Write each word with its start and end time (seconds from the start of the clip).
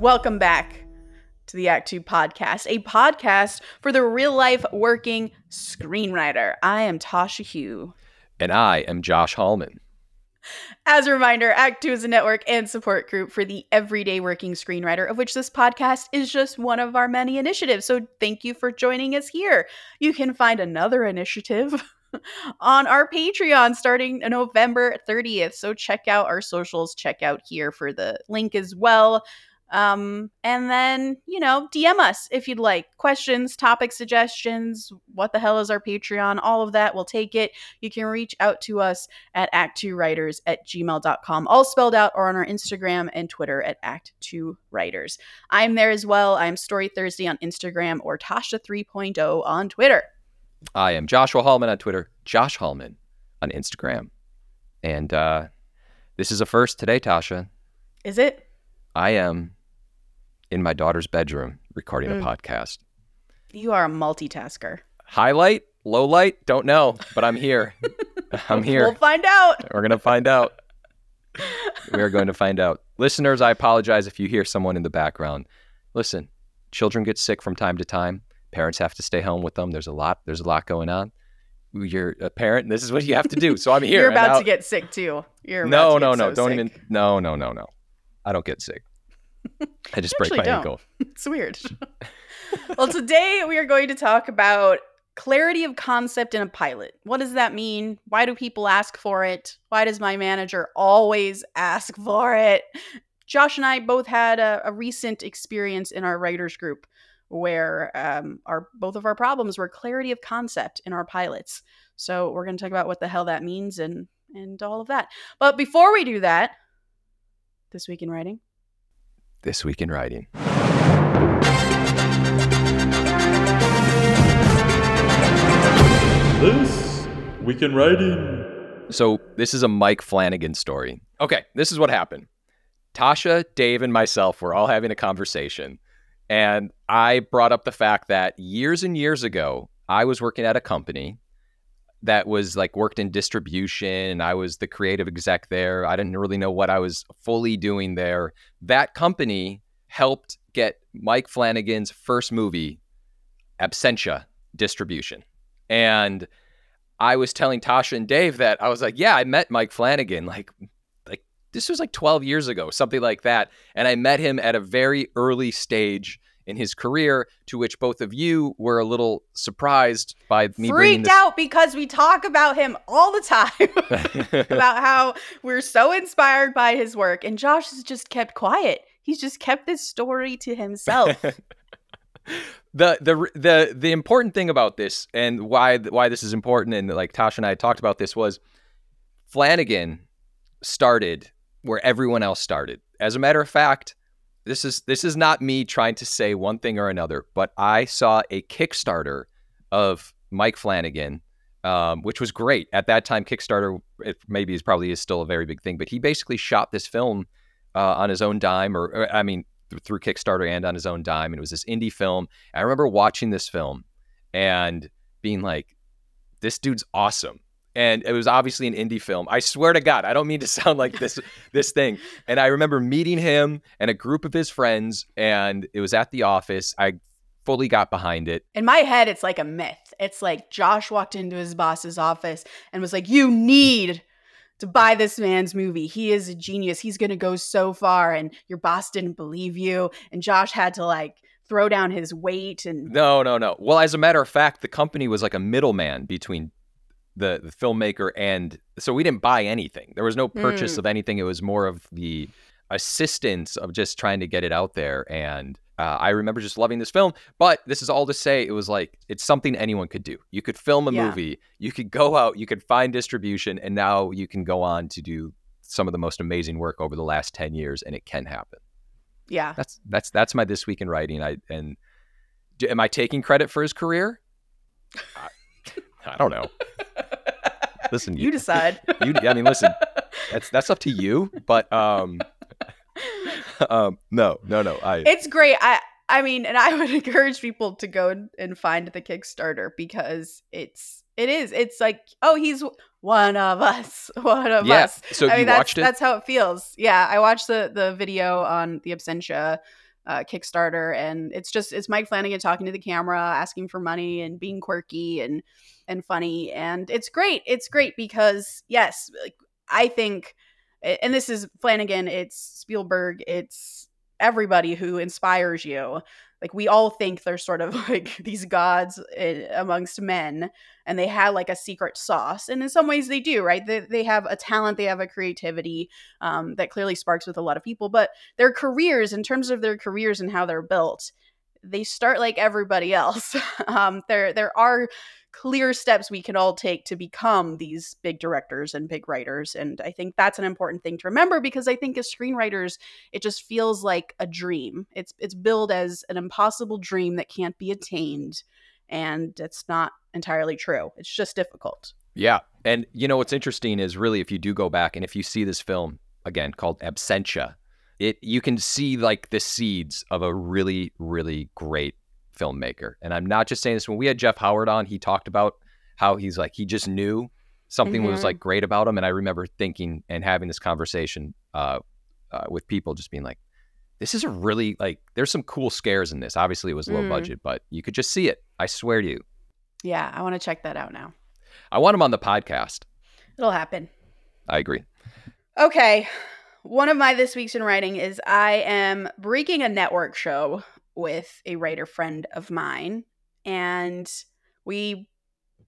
Welcome 0.00 0.38
back 0.38 0.82
to 1.48 1.58
the 1.58 1.68
Act 1.68 1.86
2 1.88 2.00
podcast, 2.00 2.64
a 2.66 2.78
podcast 2.78 3.60
for 3.82 3.92
the 3.92 4.02
real 4.02 4.32
life 4.32 4.64
working 4.72 5.30
screenwriter. 5.50 6.54
I 6.62 6.80
am 6.82 6.98
Tasha 6.98 7.44
Huo. 7.44 7.92
And 8.38 8.50
I 8.50 8.78
am 8.78 9.02
Josh 9.02 9.34
Hallman. 9.34 9.78
As 10.86 11.06
a 11.06 11.12
reminder, 11.12 11.50
Act 11.50 11.82
2 11.82 11.92
is 11.92 12.04
a 12.04 12.08
network 12.08 12.42
and 12.48 12.66
support 12.66 13.10
group 13.10 13.30
for 13.30 13.44
the 13.44 13.66
everyday 13.72 14.20
working 14.20 14.54
screenwriter, 14.54 15.06
of 15.06 15.18
which 15.18 15.34
this 15.34 15.50
podcast 15.50 16.06
is 16.12 16.32
just 16.32 16.58
one 16.58 16.80
of 16.80 16.96
our 16.96 17.06
many 17.06 17.36
initiatives. 17.36 17.84
So 17.84 18.06
thank 18.20 18.42
you 18.42 18.54
for 18.54 18.72
joining 18.72 19.14
us 19.14 19.28
here. 19.28 19.68
You 19.98 20.14
can 20.14 20.32
find 20.32 20.60
another 20.60 21.04
initiative 21.04 21.74
on 22.60 22.86
our 22.86 23.06
Patreon 23.06 23.74
starting 23.74 24.20
November 24.20 24.96
30th. 25.06 25.52
So 25.52 25.74
check 25.74 26.08
out 26.08 26.24
our 26.24 26.40
socials, 26.40 26.94
check 26.94 27.20
out 27.20 27.42
here 27.46 27.70
for 27.70 27.92
the 27.92 28.18
link 28.30 28.54
as 28.54 28.74
well. 28.74 29.24
Um, 29.70 30.30
and 30.42 30.68
then, 30.68 31.16
you 31.26 31.38
know, 31.38 31.68
DM 31.72 31.98
us 31.98 32.28
if 32.30 32.48
you'd 32.48 32.58
like 32.58 32.86
questions, 32.96 33.56
topic 33.56 33.92
suggestions, 33.92 34.92
what 35.14 35.32
the 35.32 35.38
hell 35.38 35.58
is 35.58 35.70
our 35.70 35.80
Patreon, 35.80 36.40
all 36.42 36.62
of 36.62 36.72
that. 36.72 36.94
We'll 36.94 37.04
take 37.04 37.34
it. 37.34 37.52
You 37.80 37.90
can 37.90 38.06
reach 38.06 38.34
out 38.40 38.60
to 38.62 38.80
us 38.80 39.06
at 39.34 39.52
act2writers 39.52 40.40
at 40.46 40.66
gmail.com, 40.66 41.46
all 41.46 41.64
spelled 41.64 41.94
out, 41.94 42.12
or 42.14 42.28
on 42.28 42.36
our 42.36 42.46
Instagram 42.46 43.08
and 43.12 43.30
Twitter 43.30 43.62
at 43.62 43.82
act2writers. 43.82 45.18
I'm 45.50 45.74
there 45.74 45.90
as 45.90 46.04
well. 46.04 46.34
I'm 46.34 46.56
Story 46.56 46.88
Thursday 46.88 47.26
on 47.26 47.38
Instagram 47.38 48.00
or 48.02 48.18
Tasha 48.18 48.58
3.0 48.60 49.42
on 49.46 49.68
Twitter. 49.68 50.02
I 50.74 50.92
am 50.92 51.06
Joshua 51.06 51.42
Hallman 51.42 51.68
on 51.68 51.78
Twitter, 51.78 52.10
Josh 52.24 52.56
Hallman 52.56 52.96
on 53.40 53.50
Instagram. 53.50 54.10
And 54.82 55.12
uh, 55.12 55.48
this 56.16 56.30
is 56.30 56.40
a 56.40 56.46
first 56.46 56.78
today, 56.78 57.00
Tasha. 57.00 57.48
Is 58.04 58.18
it? 58.18 58.46
I 58.94 59.10
am 59.10 59.52
in 60.50 60.62
my 60.62 60.72
daughter's 60.72 61.06
bedroom 61.06 61.58
recording 61.74 62.10
mm. 62.10 62.20
a 62.20 62.24
podcast. 62.24 62.78
You 63.52 63.72
are 63.72 63.84
a 63.84 63.88
multitasker. 63.88 64.78
Highlight, 65.04 65.62
low 65.84 66.04
light, 66.04 66.44
don't 66.46 66.66
know, 66.66 66.96
but 67.14 67.24
I'm 67.24 67.36
here. 67.36 67.74
I'm 68.48 68.62
here. 68.62 68.84
We'll 68.84 68.94
find 68.94 69.24
out. 69.24 69.72
We're 69.72 69.80
going 69.80 69.90
to 69.90 69.98
find 69.98 70.26
out. 70.26 70.60
we 71.92 72.00
are 72.00 72.10
going 72.10 72.26
to 72.26 72.34
find 72.34 72.60
out. 72.60 72.82
Listeners, 72.98 73.40
I 73.40 73.50
apologize 73.50 74.06
if 74.06 74.20
you 74.20 74.28
hear 74.28 74.44
someone 74.44 74.76
in 74.76 74.82
the 74.82 74.90
background. 74.90 75.46
Listen, 75.94 76.28
children 76.70 77.04
get 77.04 77.18
sick 77.18 77.42
from 77.42 77.56
time 77.56 77.76
to 77.78 77.84
time. 77.84 78.22
Parents 78.52 78.78
have 78.78 78.94
to 78.94 79.02
stay 79.02 79.20
home 79.20 79.42
with 79.42 79.54
them. 79.54 79.70
There's 79.70 79.86
a 79.86 79.92
lot. 79.92 80.20
There's 80.26 80.40
a 80.40 80.48
lot 80.48 80.66
going 80.66 80.88
on. 80.88 81.12
You're 81.72 82.16
a 82.20 82.30
parent. 82.30 82.68
This 82.68 82.82
is 82.82 82.90
what 82.90 83.04
you 83.04 83.14
have 83.14 83.28
to 83.28 83.36
do. 83.36 83.56
So 83.56 83.72
I'm 83.72 83.82
here. 83.84 84.02
You're 84.02 84.10
about 84.10 84.38
to 84.38 84.44
get 84.44 84.64
sick 84.64 84.90
too. 84.90 85.24
You're 85.44 85.66
no, 85.66 85.98
no, 85.98 86.14
no. 86.14 86.30
So 86.30 86.34
don't 86.34 86.50
sick. 86.50 86.54
even. 86.54 86.70
No, 86.88 87.20
no, 87.20 87.36
no, 87.36 87.52
no. 87.52 87.66
I 88.24 88.32
don't 88.32 88.44
get 88.44 88.60
sick. 88.60 88.82
I 89.94 90.00
just 90.00 90.14
break 90.18 90.30
my 90.30 90.44
don't. 90.44 90.58
ankle. 90.58 90.80
It's 91.00 91.26
weird. 91.26 91.58
well, 92.78 92.88
today 92.88 93.42
we 93.46 93.58
are 93.58 93.64
going 93.64 93.88
to 93.88 93.94
talk 93.94 94.28
about 94.28 94.78
clarity 95.16 95.64
of 95.64 95.76
concept 95.76 96.34
in 96.34 96.40
a 96.40 96.46
pilot. 96.46 96.94
What 97.04 97.18
does 97.20 97.34
that 97.34 97.52
mean? 97.52 97.98
Why 98.08 98.24
do 98.24 98.34
people 98.34 98.68
ask 98.68 98.96
for 98.96 99.24
it? 99.24 99.58
Why 99.68 99.84
does 99.84 100.00
my 100.00 100.16
manager 100.16 100.68
always 100.74 101.44
ask 101.56 101.94
for 101.96 102.34
it? 102.34 102.62
Josh 103.26 103.58
and 103.58 103.66
I 103.66 103.80
both 103.80 104.06
had 104.06 104.40
a, 104.40 104.62
a 104.64 104.72
recent 104.72 105.22
experience 105.22 105.90
in 105.90 106.04
our 106.04 106.18
writers 106.18 106.56
group 106.56 106.86
where 107.28 107.90
um, 107.94 108.40
our 108.46 108.68
both 108.74 108.96
of 108.96 109.04
our 109.04 109.14
problems 109.14 109.56
were 109.56 109.68
clarity 109.68 110.10
of 110.10 110.20
concept 110.20 110.80
in 110.84 110.92
our 110.92 111.04
pilots. 111.04 111.62
So 111.96 112.30
we're 112.30 112.44
going 112.44 112.56
to 112.56 112.62
talk 112.62 112.72
about 112.72 112.86
what 112.86 113.00
the 113.00 113.08
hell 113.08 113.26
that 113.26 113.42
means 113.42 113.78
and 113.78 114.08
and 114.34 114.62
all 114.62 114.80
of 114.80 114.88
that. 114.88 115.08
But 115.38 115.56
before 115.56 115.92
we 115.92 116.04
do 116.04 116.20
that, 116.20 116.52
this 117.70 117.88
week 117.88 118.02
in 118.02 118.10
writing. 118.10 118.40
This 119.42 119.64
week 119.64 119.80
in 119.80 119.90
writing. 119.90 120.26
This 126.40 127.08
week 127.40 127.62
in 127.62 127.74
writing. 127.74 128.44
So 128.90 129.18
this 129.38 129.54
is 129.54 129.62
a 129.62 129.68
Mike 129.68 130.02
Flanagan 130.02 130.52
story. 130.52 131.00
Okay, 131.22 131.46
this 131.54 131.72
is 131.72 131.78
what 131.78 131.88
happened. 131.88 132.26
Tasha, 132.92 133.46
Dave, 133.54 133.80
and 133.80 133.94
myself 133.94 134.42
were 134.42 134.52
all 134.52 134.66
having 134.66 134.90
a 134.90 134.94
conversation, 134.94 135.78
and 136.28 136.70
I 136.86 137.20
brought 137.20 137.52
up 137.52 137.64
the 137.64 137.72
fact 137.72 138.08
that 138.08 138.38
years 138.38 138.84
and 138.84 138.94
years 138.94 139.22
ago, 139.22 139.70
I 139.88 140.04
was 140.04 140.20
working 140.20 140.44
at 140.44 140.56
a 140.56 140.60
company 140.60 141.16
that 142.02 142.26
was 142.26 142.56
like 142.56 142.76
worked 142.76 142.98
in 142.98 143.10
distribution 143.10 143.88
and 143.88 144.22
I 144.22 144.34
was 144.34 144.56
the 144.56 144.66
creative 144.66 145.06
exec 145.06 145.48
there. 145.48 145.84
I 145.84 145.96
didn't 145.96 146.16
really 146.16 146.38
know 146.38 146.50
what 146.50 146.70
I 146.70 146.78
was 146.78 147.04
fully 147.20 147.56
doing 147.56 147.94
there. 147.94 148.32
That 148.62 148.94
company 148.94 149.60
helped 149.88 150.38
get 150.52 150.80
Mike 150.94 151.28
Flanagan's 151.28 151.90
first 151.90 152.32
movie, 152.32 152.80
Absentia, 153.60 154.24
distribution. 154.56 155.24
And 155.68 156.26
I 156.98 157.16
was 157.16 157.32
telling 157.32 157.60
Tasha 157.60 157.96
and 157.96 158.08
Dave 158.08 158.38
that 158.38 158.62
I 158.62 158.68
was 158.68 158.82
like, 158.82 158.98
yeah, 158.98 159.14
I 159.14 159.24
met 159.24 159.50
Mike 159.50 159.72
Flanagan 159.72 160.26
like 160.26 160.50
like 161.06 161.22
this 161.52 161.68
was 161.68 161.80
like 161.80 161.92
12 161.92 162.24
years 162.24 162.48
ago, 162.48 162.70
something 162.70 163.00
like 163.00 163.22
that. 163.22 163.50
And 163.74 163.86
I 163.86 163.94
met 163.94 164.20
him 164.20 164.38
at 164.38 164.54
a 164.54 164.60
very 164.60 165.08
early 165.16 165.50
stage 165.50 166.18
in 166.50 166.56
his 166.56 166.74
career, 166.74 167.28
to 167.46 167.56
which 167.56 167.78
both 167.78 168.00
of 168.00 168.12
you 168.12 168.54
were 168.58 168.78
a 168.78 168.84
little 168.84 169.22
surprised 169.32 170.14
by 170.28 170.48
me 170.58 170.68
freaked 170.68 171.04
this- 171.04 171.12
out 171.12 171.36
because 171.36 171.74
we 171.74 171.86
talk 171.86 172.24
about 172.24 172.56
him 172.56 172.76
all 172.86 173.12
the 173.12 173.22
time 173.22 173.50
about 174.50 174.78
how 174.78 175.14
we're 175.42 175.60
so 175.60 175.92
inspired 175.92 176.52
by 176.52 176.74
his 176.74 176.96
work, 176.96 177.24
and 177.24 177.38
Josh 177.38 177.70
has 177.70 177.82
just 177.82 178.10
kept 178.10 178.34
quiet. 178.34 178.82
He's 179.02 179.20
just 179.20 179.40
kept 179.40 179.66
this 179.66 179.80
story 179.80 180.36
to 180.38 180.54
himself. 180.54 181.20
the 182.74 182.98
the 183.00 183.30
the 183.34 183.74
the 183.74 183.92
important 183.92 184.34
thing 184.34 184.50
about 184.50 184.76
this 184.76 185.08
and 185.14 185.48
why 185.48 185.78
why 185.78 186.08
this 186.08 186.22
is 186.22 186.32
important 186.32 186.74
and 186.74 186.88
like 186.90 187.12
Tasha 187.12 187.38
and 187.38 187.46
I 187.46 187.54
talked 187.54 187.80
about 187.80 187.98
this 187.98 188.14
was 188.14 188.38
Flanagan 189.26 190.00
started 190.62 191.30
where 191.62 191.84
everyone 191.84 192.22
else 192.22 192.40
started. 192.40 192.80
As 192.98 193.16
a 193.16 193.18
matter 193.18 193.40
of 193.40 193.48
fact, 193.48 193.94
this 194.44 194.64
is 194.64 194.80
this 194.82 195.04
is 195.04 195.16
not 195.16 195.42
me 195.42 195.64
trying 195.64 195.94
to 195.96 196.06
say 196.06 196.34
one 196.34 196.58
thing 196.58 196.78
or 196.78 196.88
another, 196.88 197.26
but 197.34 197.52
I 197.56 197.84
saw 197.84 198.22
a 198.30 198.42
Kickstarter 198.42 199.24
of 199.70 200.12
Mike 200.30 200.56
Flanagan, 200.56 201.20
um, 201.64 202.02
which 202.02 202.20
was 202.20 202.32
great 202.32 202.68
at 202.72 202.86
that 202.86 203.04
time. 203.04 203.24
Kickstarter, 203.24 203.80
it 204.00 204.16
maybe 204.28 204.54
is 204.54 204.62
probably 204.62 204.90
is 204.90 205.00
still 205.00 205.22
a 205.22 205.26
very 205.26 205.46
big 205.46 205.62
thing, 205.62 205.76
but 205.76 205.88
he 205.88 205.98
basically 205.98 206.36
shot 206.36 206.72
this 206.72 206.86
film 206.86 207.26
uh, 207.74 207.94
on 207.94 208.10
his 208.10 208.22
own 208.22 208.38
dime, 208.38 208.76
or, 208.76 208.84
or 208.86 209.14
I 209.14 209.22
mean, 209.22 209.44
th- 209.70 209.82
through 209.82 210.00
Kickstarter 210.00 210.48
and 210.48 210.64
on 210.64 210.74
his 210.74 210.86
own 210.86 211.02
dime, 211.02 211.32
and 211.32 211.38
it 211.38 211.40
was 211.40 211.50
this 211.50 211.64
indie 211.64 211.92
film. 211.92 212.26
I 212.54 212.62
remember 212.62 212.88
watching 212.88 213.30
this 213.30 213.48
film 213.48 213.84
and 214.32 214.88
being 215.22 215.42
like, 215.42 215.76
"This 216.40 216.58
dude's 216.58 216.84
awesome." 216.94 217.40
And 217.74 218.02
it 218.04 218.12
was 218.12 218.26
obviously 218.26 218.66
an 218.66 218.74
indie 218.74 219.00
film. 219.00 219.26
I 219.30 219.38
swear 219.40 219.72
to 219.72 219.80
God, 219.80 220.04
I 220.04 220.12
don't 220.12 220.26
mean 220.26 220.40
to 220.40 220.46
sound 220.58 220.78
like 220.78 220.98
this 220.98 221.18
this 221.52 221.72
thing. 221.72 221.98
And 222.26 222.40
I 222.40 222.46
remember 222.46 222.80
meeting 222.80 223.18
him 223.18 223.62
and 223.78 223.90
a 223.90 223.94
group 223.94 224.24
of 224.24 224.32
his 224.32 224.50
friends, 224.50 225.06
and 225.16 225.66
it 225.72 225.80
was 225.80 225.94
at 225.94 226.10
the 226.10 226.24
office. 226.24 226.74
I 226.78 226.94
fully 227.44 227.68
got 227.68 227.90
behind 227.90 228.28
it. 228.28 228.44
In 228.54 228.64
my 228.64 228.78
head, 228.78 229.08
it's 229.08 229.22
like 229.22 229.38
a 229.38 229.44
myth. 229.44 229.94
It's 229.98 230.22
like 230.22 230.50
Josh 230.50 230.90
walked 230.90 231.14
into 231.14 231.36
his 231.36 231.54
boss's 231.54 231.98
office 231.98 232.44
and 232.72 232.80
was 232.80 232.92
like, 232.92 233.08
"You 233.08 233.30
need." 233.30 234.02
To 234.58 234.66
buy 234.66 234.94
this 234.94 235.18
man's 235.18 235.54
movie. 235.54 235.86
He 235.86 236.12
is 236.12 236.28
a 236.28 236.34
genius. 236.34 236.78
He's 236.78 236.98
going 236.98 237.08
to 237.08 237.16
go 237.16 237.34
so 237.34 237.72
far. 237.72 238.12
And 238.12 238.30
your 238.46 238.58
boss 238.58 238.90
didn't 238.90 239.16
believe 239.16 239.56
you. 239.56 239.90
And 240.12 240.20
Josh 240.22 240.52
had 240.52 240.74
to 240.74 240.84
like 240.84 241.16
throw 241.48 241.68
down 241.68 241.90
his 241.90 242.14
weight 242.14 242.64
and 242.64 242.90
No, 242.90 243.22
no, 243.22 243.36
no. 243.36 243.56
Well, 243.58 243.78
as 243.78 243.92
a 243.92 243.98
matter 243.98 244.20
of 244.20 244.28
fact, 244.28 244.60
the 244.62 244.68
company 244.68 245.08
was 245.08 245.22
like 245.22 245.32
a 245.32 245.38
middleman 245.38 246.04
between 246.04 246.52
the, 247.16 247.40
the 247.42 247.50
filmmaker 247.50 248.10
and 248.16 248.58
so 248.78 248.92
we 248.94 249.02
didn't 249.02 249.20
buy 249.22 249.44
anything. 249.44 249.92
There 249.94 250.04
was 250.04 250.16
no 250.16 250.28
purchase 250.28 250.74
Mm. 250.74 250.78
of 250.78 250.86
anything. 250.86 251.18
It 251.18 251.24
was 251.24 251.42
more 251.42 251.66
of 251.66 251.86
the 251.92 252.28
assistance 252.70 253.56
of 253.56 253.72
just 253.72 253.98
trying 253.98 254.20
to 254.20 254.26
get 254.26 254.44
it 254.44 254.52
out 254.52 254.74
there. 254.74 255.04
And 255.12 255.58
uh, 255.78 255.96
I 255.98 256.10
remember 256.10 256.40
just 256.40 256.56
loving 256.56 256.78
this 256.78 256.90
film. 256.90 257.12
But 257.38 257.60
this 257.66 257.82
is 257.82 257.90
all 257.90 258.06
to 258.06 258.14
say, 258.14 258.46
it 258.46 258.52
was 258.52 258.68
like 258.68 258.98
it's 259.08 259.24
something 259.24 259.56
anyone 259.56 259.88
could 259.88 260.04
do. 260.04 260.18
You 260.30 260.40
could 260.42 260.56
film 260.56 260.86
a 260.88 260.92
Yeah. 260.92 261.06
movie, 261.06 261.38
you 261.58 261.72
could 261.72 261.90
go 261.90 262.16
out, 262.16 262.38
you 262.38 262.46
could 262.46 262.62
find 262.62 262.92
distribution, 262.92 263.58
and 263.58 263.74
now 263.74 264.10
you 264.12 264.28
can 264.28 264.44
go 264.44 264.62
on 264.62 264.88
to 264.90 265.02
do 265.02 265.32
some 265.62 265.88
of 265.88 265.92
the 265.92 265.98
most 265.98 266.20
amazing 266.20 266.58
work 266.58 266.80
over 266.80 266.94
the 266.96 267.02
last 267.02 267.34
ten 267.34 267.54
years, 267.54 267.82
and 267.82 267.94
it 267.94 268.04
can 268.04 268.24
happen. 268.26 268.58
yeah. 269.28 269.52
That's 269.56 269.80
that's 269.88 270.10
that's 270.10 270.34
my 270.34 270.44
this 270.44 270.66
week 270.66 270.80
in 270.80 270.88
writing. 270.88 271.22
I 271.22 271.38
and 271.48 271.76
do, 272.58 272.68
am 272.68 272.78
I 272.80 272.88
taking 272.88 273.22
credit 273.22 273.50
for 273.50 273.62
his 273.62 273.72
career? 273.72 274.20
I, 275.16 275.28
I 276.06 276.16
don't 276.18 276.30
know. 276.30 276.46
Listen, 277.92 278.16
You 278.16 278.30
decide. 278.30 278.80
you 279.04 279.14
I 279.22 279.34
mean, 279.34 279.44
listen, 279.44 279.72
that's 280.30 280.50
that's 280.50 280.70
up 280.70 280.78
to 280.80 280.90
you. 280.90 281.30
But 281.46 281.72
um, 281.72 282.20
um, 283.70 283.98
no, 284.10 284.38
no, 284.46 284.62
no. 284.62 284.76
I 284.82 284.98
it's 285.06 285.26
great. 285.26 285.56
I 285.60 285.80
I 286.08 286.22
mean, 286.22 286.44
and 286.44 286.58
I 286.58 286.74
would 286.78 286.90
encourage 286.90 287.40
people 287.40 287.76
to 287.76 287.86
go 287.86 288.10
and- 288.10 288.30
and 288.38 288.58
find 288.58 288.88
the 288.88 289.00
Kickstarter 289.00 289.70
because 289.76 290.42
it's 290.52 291.02
it 291.16 291.28
is. 291.28 291.52
It's 291.52 291.80
like, 291.80 292.00
oh, 292.22 292.34
he's 292.34 292.64
one 293.00 293.36
of 293.36 293.60
us. 293.60 294.10
One 294.20 294.50
of 294.50 294.66
yeah. 294.66 294.84
us. 294.84 295.00
So 295.12 295.26
I 295.26 295.30
mean, 295.30 295.38
you 295.40 295.44
that's 295.46 295.58
watched 295.58 295.78
it? 295.78 295.80
that's 295.82 296.00
how 296.00 296.16
it 296.16 296.24
feels. 296.24 296.74
Yeah, 296.76 297.06
I 297.08 297.18
watched 297.18 297.46
the 297.46 297.70
the 297.72 297.94
video 297.94 298.40
on 298.40 298.80
the 298.84 298.90
Absentia 298.92 299.58
uh, 300.06 300.24
Kickstarter, 300.24 300.94
and 300.96 301.32
it's 301.32 301.50
just 301.50 301.72
it's 301.72 301.88
Mike 301.88 302.08
Flanagan 302.08 302.40
talking 302.40 302.66
to 302.66 302.72
the 302.72 302.78
camera, 302.78 303.20
asking 303.20 303.68
for 303.68 303.80
money, 303.80 304.22
and 304.22 304.40
being 304.40 304.60
quirky 304.60 305.20
and 305.20 305.42
and 305.86 306.04
funny, 306.04 306.52
and 306.52 306.90
it's 306.90 307.08
great. 307.08 307.42
It's 307.46 307.68
great 307.68 307.94
because 307.96 308.62
yes, 308.68 309.10
like, 309.22 309.34
I 309.68 309.88
think, 309.88 310.34
and 310.82 311.12
this 311.14 311.28
is 311.28 311.48
Flanagan, 311.60 312.08
it's 312.08 312.36
Spielberg, 312.36 313.22
it's 313.26 313.88
everybody 314.18 314.74
who 314.74 314.98
inspires 314.98 315.64
you 315.64 316.00
like 316.42 316.54
we 316.54 316.68
all 316.68 316.90
think 316.90 317.22
they're 317.22 317.38
sort 317.38 317.60
of 317.60 317.74
like 317.88 318.16
these 318.18 318.44
gods 318.44 319.00
in, 319.16 319.46
amongst 319.54 320.00
men 320.00 320.50
and 320.86 320.98
they 320.98 321.06
have 321.06 321.34
like 321.34 321.48
a 321.48 321.56
secret 321.56 321.96
sauce 321.96 322.48
and 322.48 322.62
in 322.62 322.68
some 322.68 322.86
ways 322.86 323.08
they 323.08 323.20
do 323.20 323.42
right? 323.42 323.66
They, 323.66 323.80
they 323.80 324.04
have 324.04 324.26
a 324.26 324.36
talent 324.36 324.76
they 324.76 324.84
have 324.84 325.00
a 325.00 325.06
creativity 325.06 325.90
um, 326.20 326.54
that 326.56 326.70
clearly 326.70 326.94
sparks 326.94 327.26
with 327.26 327.36
a 327.36 327.42
lot 327.42 327.56
of 327.56 327.62
people 327.62 327.88
but 327.88 328.10
their 328.36 328.52
careers 328.52 329.12
in 329.12 329.22
terms 329.22 329.50
of 329.50 329.60
their 329.60 329.76
careers 329.76 330.20
and 330.20 330.30
how 330.30 330.46
they're 330.46 330.62
built 330.62 331.12
they 331.62 331.84
start 331.84 332.18
like 332.18 332.38
everybody 332.38 332.94
else 332.94 333.36
um, 333.66 334.02
there 334.08 334.32
there 334.32 334.56
are 334.58 334.88
clear 335.32 335.72
steps 335.72 336.10
we 336.10 336.22
can 336.22 336.36
all 336.36 336.54
take 336.54 336.84
to 336.84 336.96
become 336.96 337.56
these 337.58 337.96
big 338.02 338.18
directors 338.18 338.74
and 338.74 338.88
big 338.88 339.08
writers. 339.08 339.54
And 339.54 339.80
I 339.80 339.90
think 339.90 340.16
that's 340.16 340.38
an 340.38 340.44
important 340.44 340.82
thing 340.82 340.98
to 340.98 341.08
remember 341.08 341.40
because 341.40 341.68
I 341.68 341.76
think 341.76 341.96
as 341.98 342.10
screenwriters, 342.10 342.78
it 343.12 343.22
just 343.22 343.44
feels 343.44 343.84
like 343.84 344.14
a 344.18 344.26
dream. 344.26 344.86
It's 344.92 345.14
it's 345.18 345.34
billed 345.34 345.72
as 345.72 346.04
an 346.08 346.16
impossible 346.16 346.78
dream 346.78 347.16
that 347.16 347.28
can't 347.28 347.56
be 347.58 347.70
attained. 347.70 348.42
And 348.88 349.38
it's 349.38 349.64
not 349.68 349.92
entirely 350.14 350.56
true. 350.56 350.90
It's 350.96 351.14
just 351.14 351.36
difficult. 351.36 351.92
Yeah. 352.14 352.40
And 352.64 352.86
you 352.92 353.06
know 353.06 353.16
what's 353.16 353.32
interesting 353.32 353.78
is 353.78 353.96
really 353.96 354.20
if 354.20 354.32
you 354.32 354.38
do 354.38 354.52
go 354.52 354.68
back 354.68 354.96
and 354.96 355.04
if 355.04 355.14
you 355.14 355.22
see 355.22 355.44
this 355.44 355.60
film 355.60 356.00
again 356.24 356.52
called 356.52 356.80
Absentia, 356.80 357.54
it 358.00 358.16
you 358.22 358.40
can 358.40 358.58
see 358.58 358.96
like 358.96 359.30
the 359.30 359.38
seeds 359.38 360.04
of 360.10 360.22
a 360.22 360.34
really, 360.34 360.92
really 360.98 361.50
great 361.54 361.94
filmmaker. 362.36 362.94
And 363.02 363.14
I'm 363.14 363.26
not 363.26 363.46
just 363.46 363.62
saying 363.62 363.76
this. 363.76 363.88
When 363.88 363.98
we 363.98 364.06
had 364.06 364.18
Jeff 364.18 364.38
Howard 364.38 364.68
on, 364.68 364.86
he 364.86 364.98
talked 364.98 365.28
about 365.28 365.54
how 365.96 366.16
he's 366.16 366.38
like, 366.38 366.52
he 366.54 366.64
just 366.64 366.88
knew 366.88 367.30
something 367.68 368.00
mm-hmm. 368.00 368.10
was 368.10 368.24
like 368.24 368.40
great 368.40 368.64
about 368.64 368.88
him. 368.88 368.96
And 368.96 369.04
I 369.04 369.10
remember 369.10 369.46
thinking 369.46 370.02
and 370.08 370.24
having 370.24 370.48
this 370.48 370.58
conversation 370.58 371.34
uh, 371.52 371.80
uh, 372.32 372.44
with 372.48 372.66
people 372.66 372.94
just 372.94 373.10
being 373.10 373.22
like, 373.22 373.38
this 373.98 374.14
is 374.14 374.24
a 374.24 374.30
really 374.30 374.76
like, 374.80 374.98
there's 375.14 375.30
some 375.30 375.42
cool 375.42 375.68
scares 375.68 376.10
in 376.10 376.20
this. 376.20 376.38
Obviously, 376.38 376.70
it 376.70 376.74
was 376.74 376.88
low 376.88 377.02
mm. 377.02 377.08
budget, 377.10 377.40
but 377.42 377.62
you 377.68 377.82
could 377.82 377.94
just 377.94 378.10
see 378.12 378.30
it. 378.30 378.42
I 378.58 378.64
swear 378.64 379.02
to 379.02 379.08
you. 379.08 379.20
Yeah, 379.82 380.10
I 380.14 380.22
want 380.22 380.34
to 380.34 380.38
check 380.38 380.62
that 380.62 380.78
out 380.78 380.94
now. 380.94 381.12
I 381.70 381.78
want 381.78 381.94
him 381.94 382.02
on 382.02 382.10
the 382.10 382.18
podcast. 382.18 382.84
It'll 383.36 383.50
happen. 383.50 383.90
I 384.48 384.58
agree. 384.58 384.84
Okay. 385.58 386.08
One 386.62 386.88
of 386.88 386.96
my 386.96 387.14
this 387.14 387.34
week's 387.34 387.54
in 387.54 387.62
writing 387.62 387.96
is 387.96 388.20
I 388.26 388.62
am 388.66 389.08
breaking 389.18 389.62
a 389.62 389.68
network 389.68 390.14
show 390.14 390.62
with 390.94 391.42
a 391.46 391.56
writer 391.56 391.86
friend 391.86 392.26
of 392.34 392.50
mine 392.50 393.04
and 393.44 394.10
we 394.64 395.08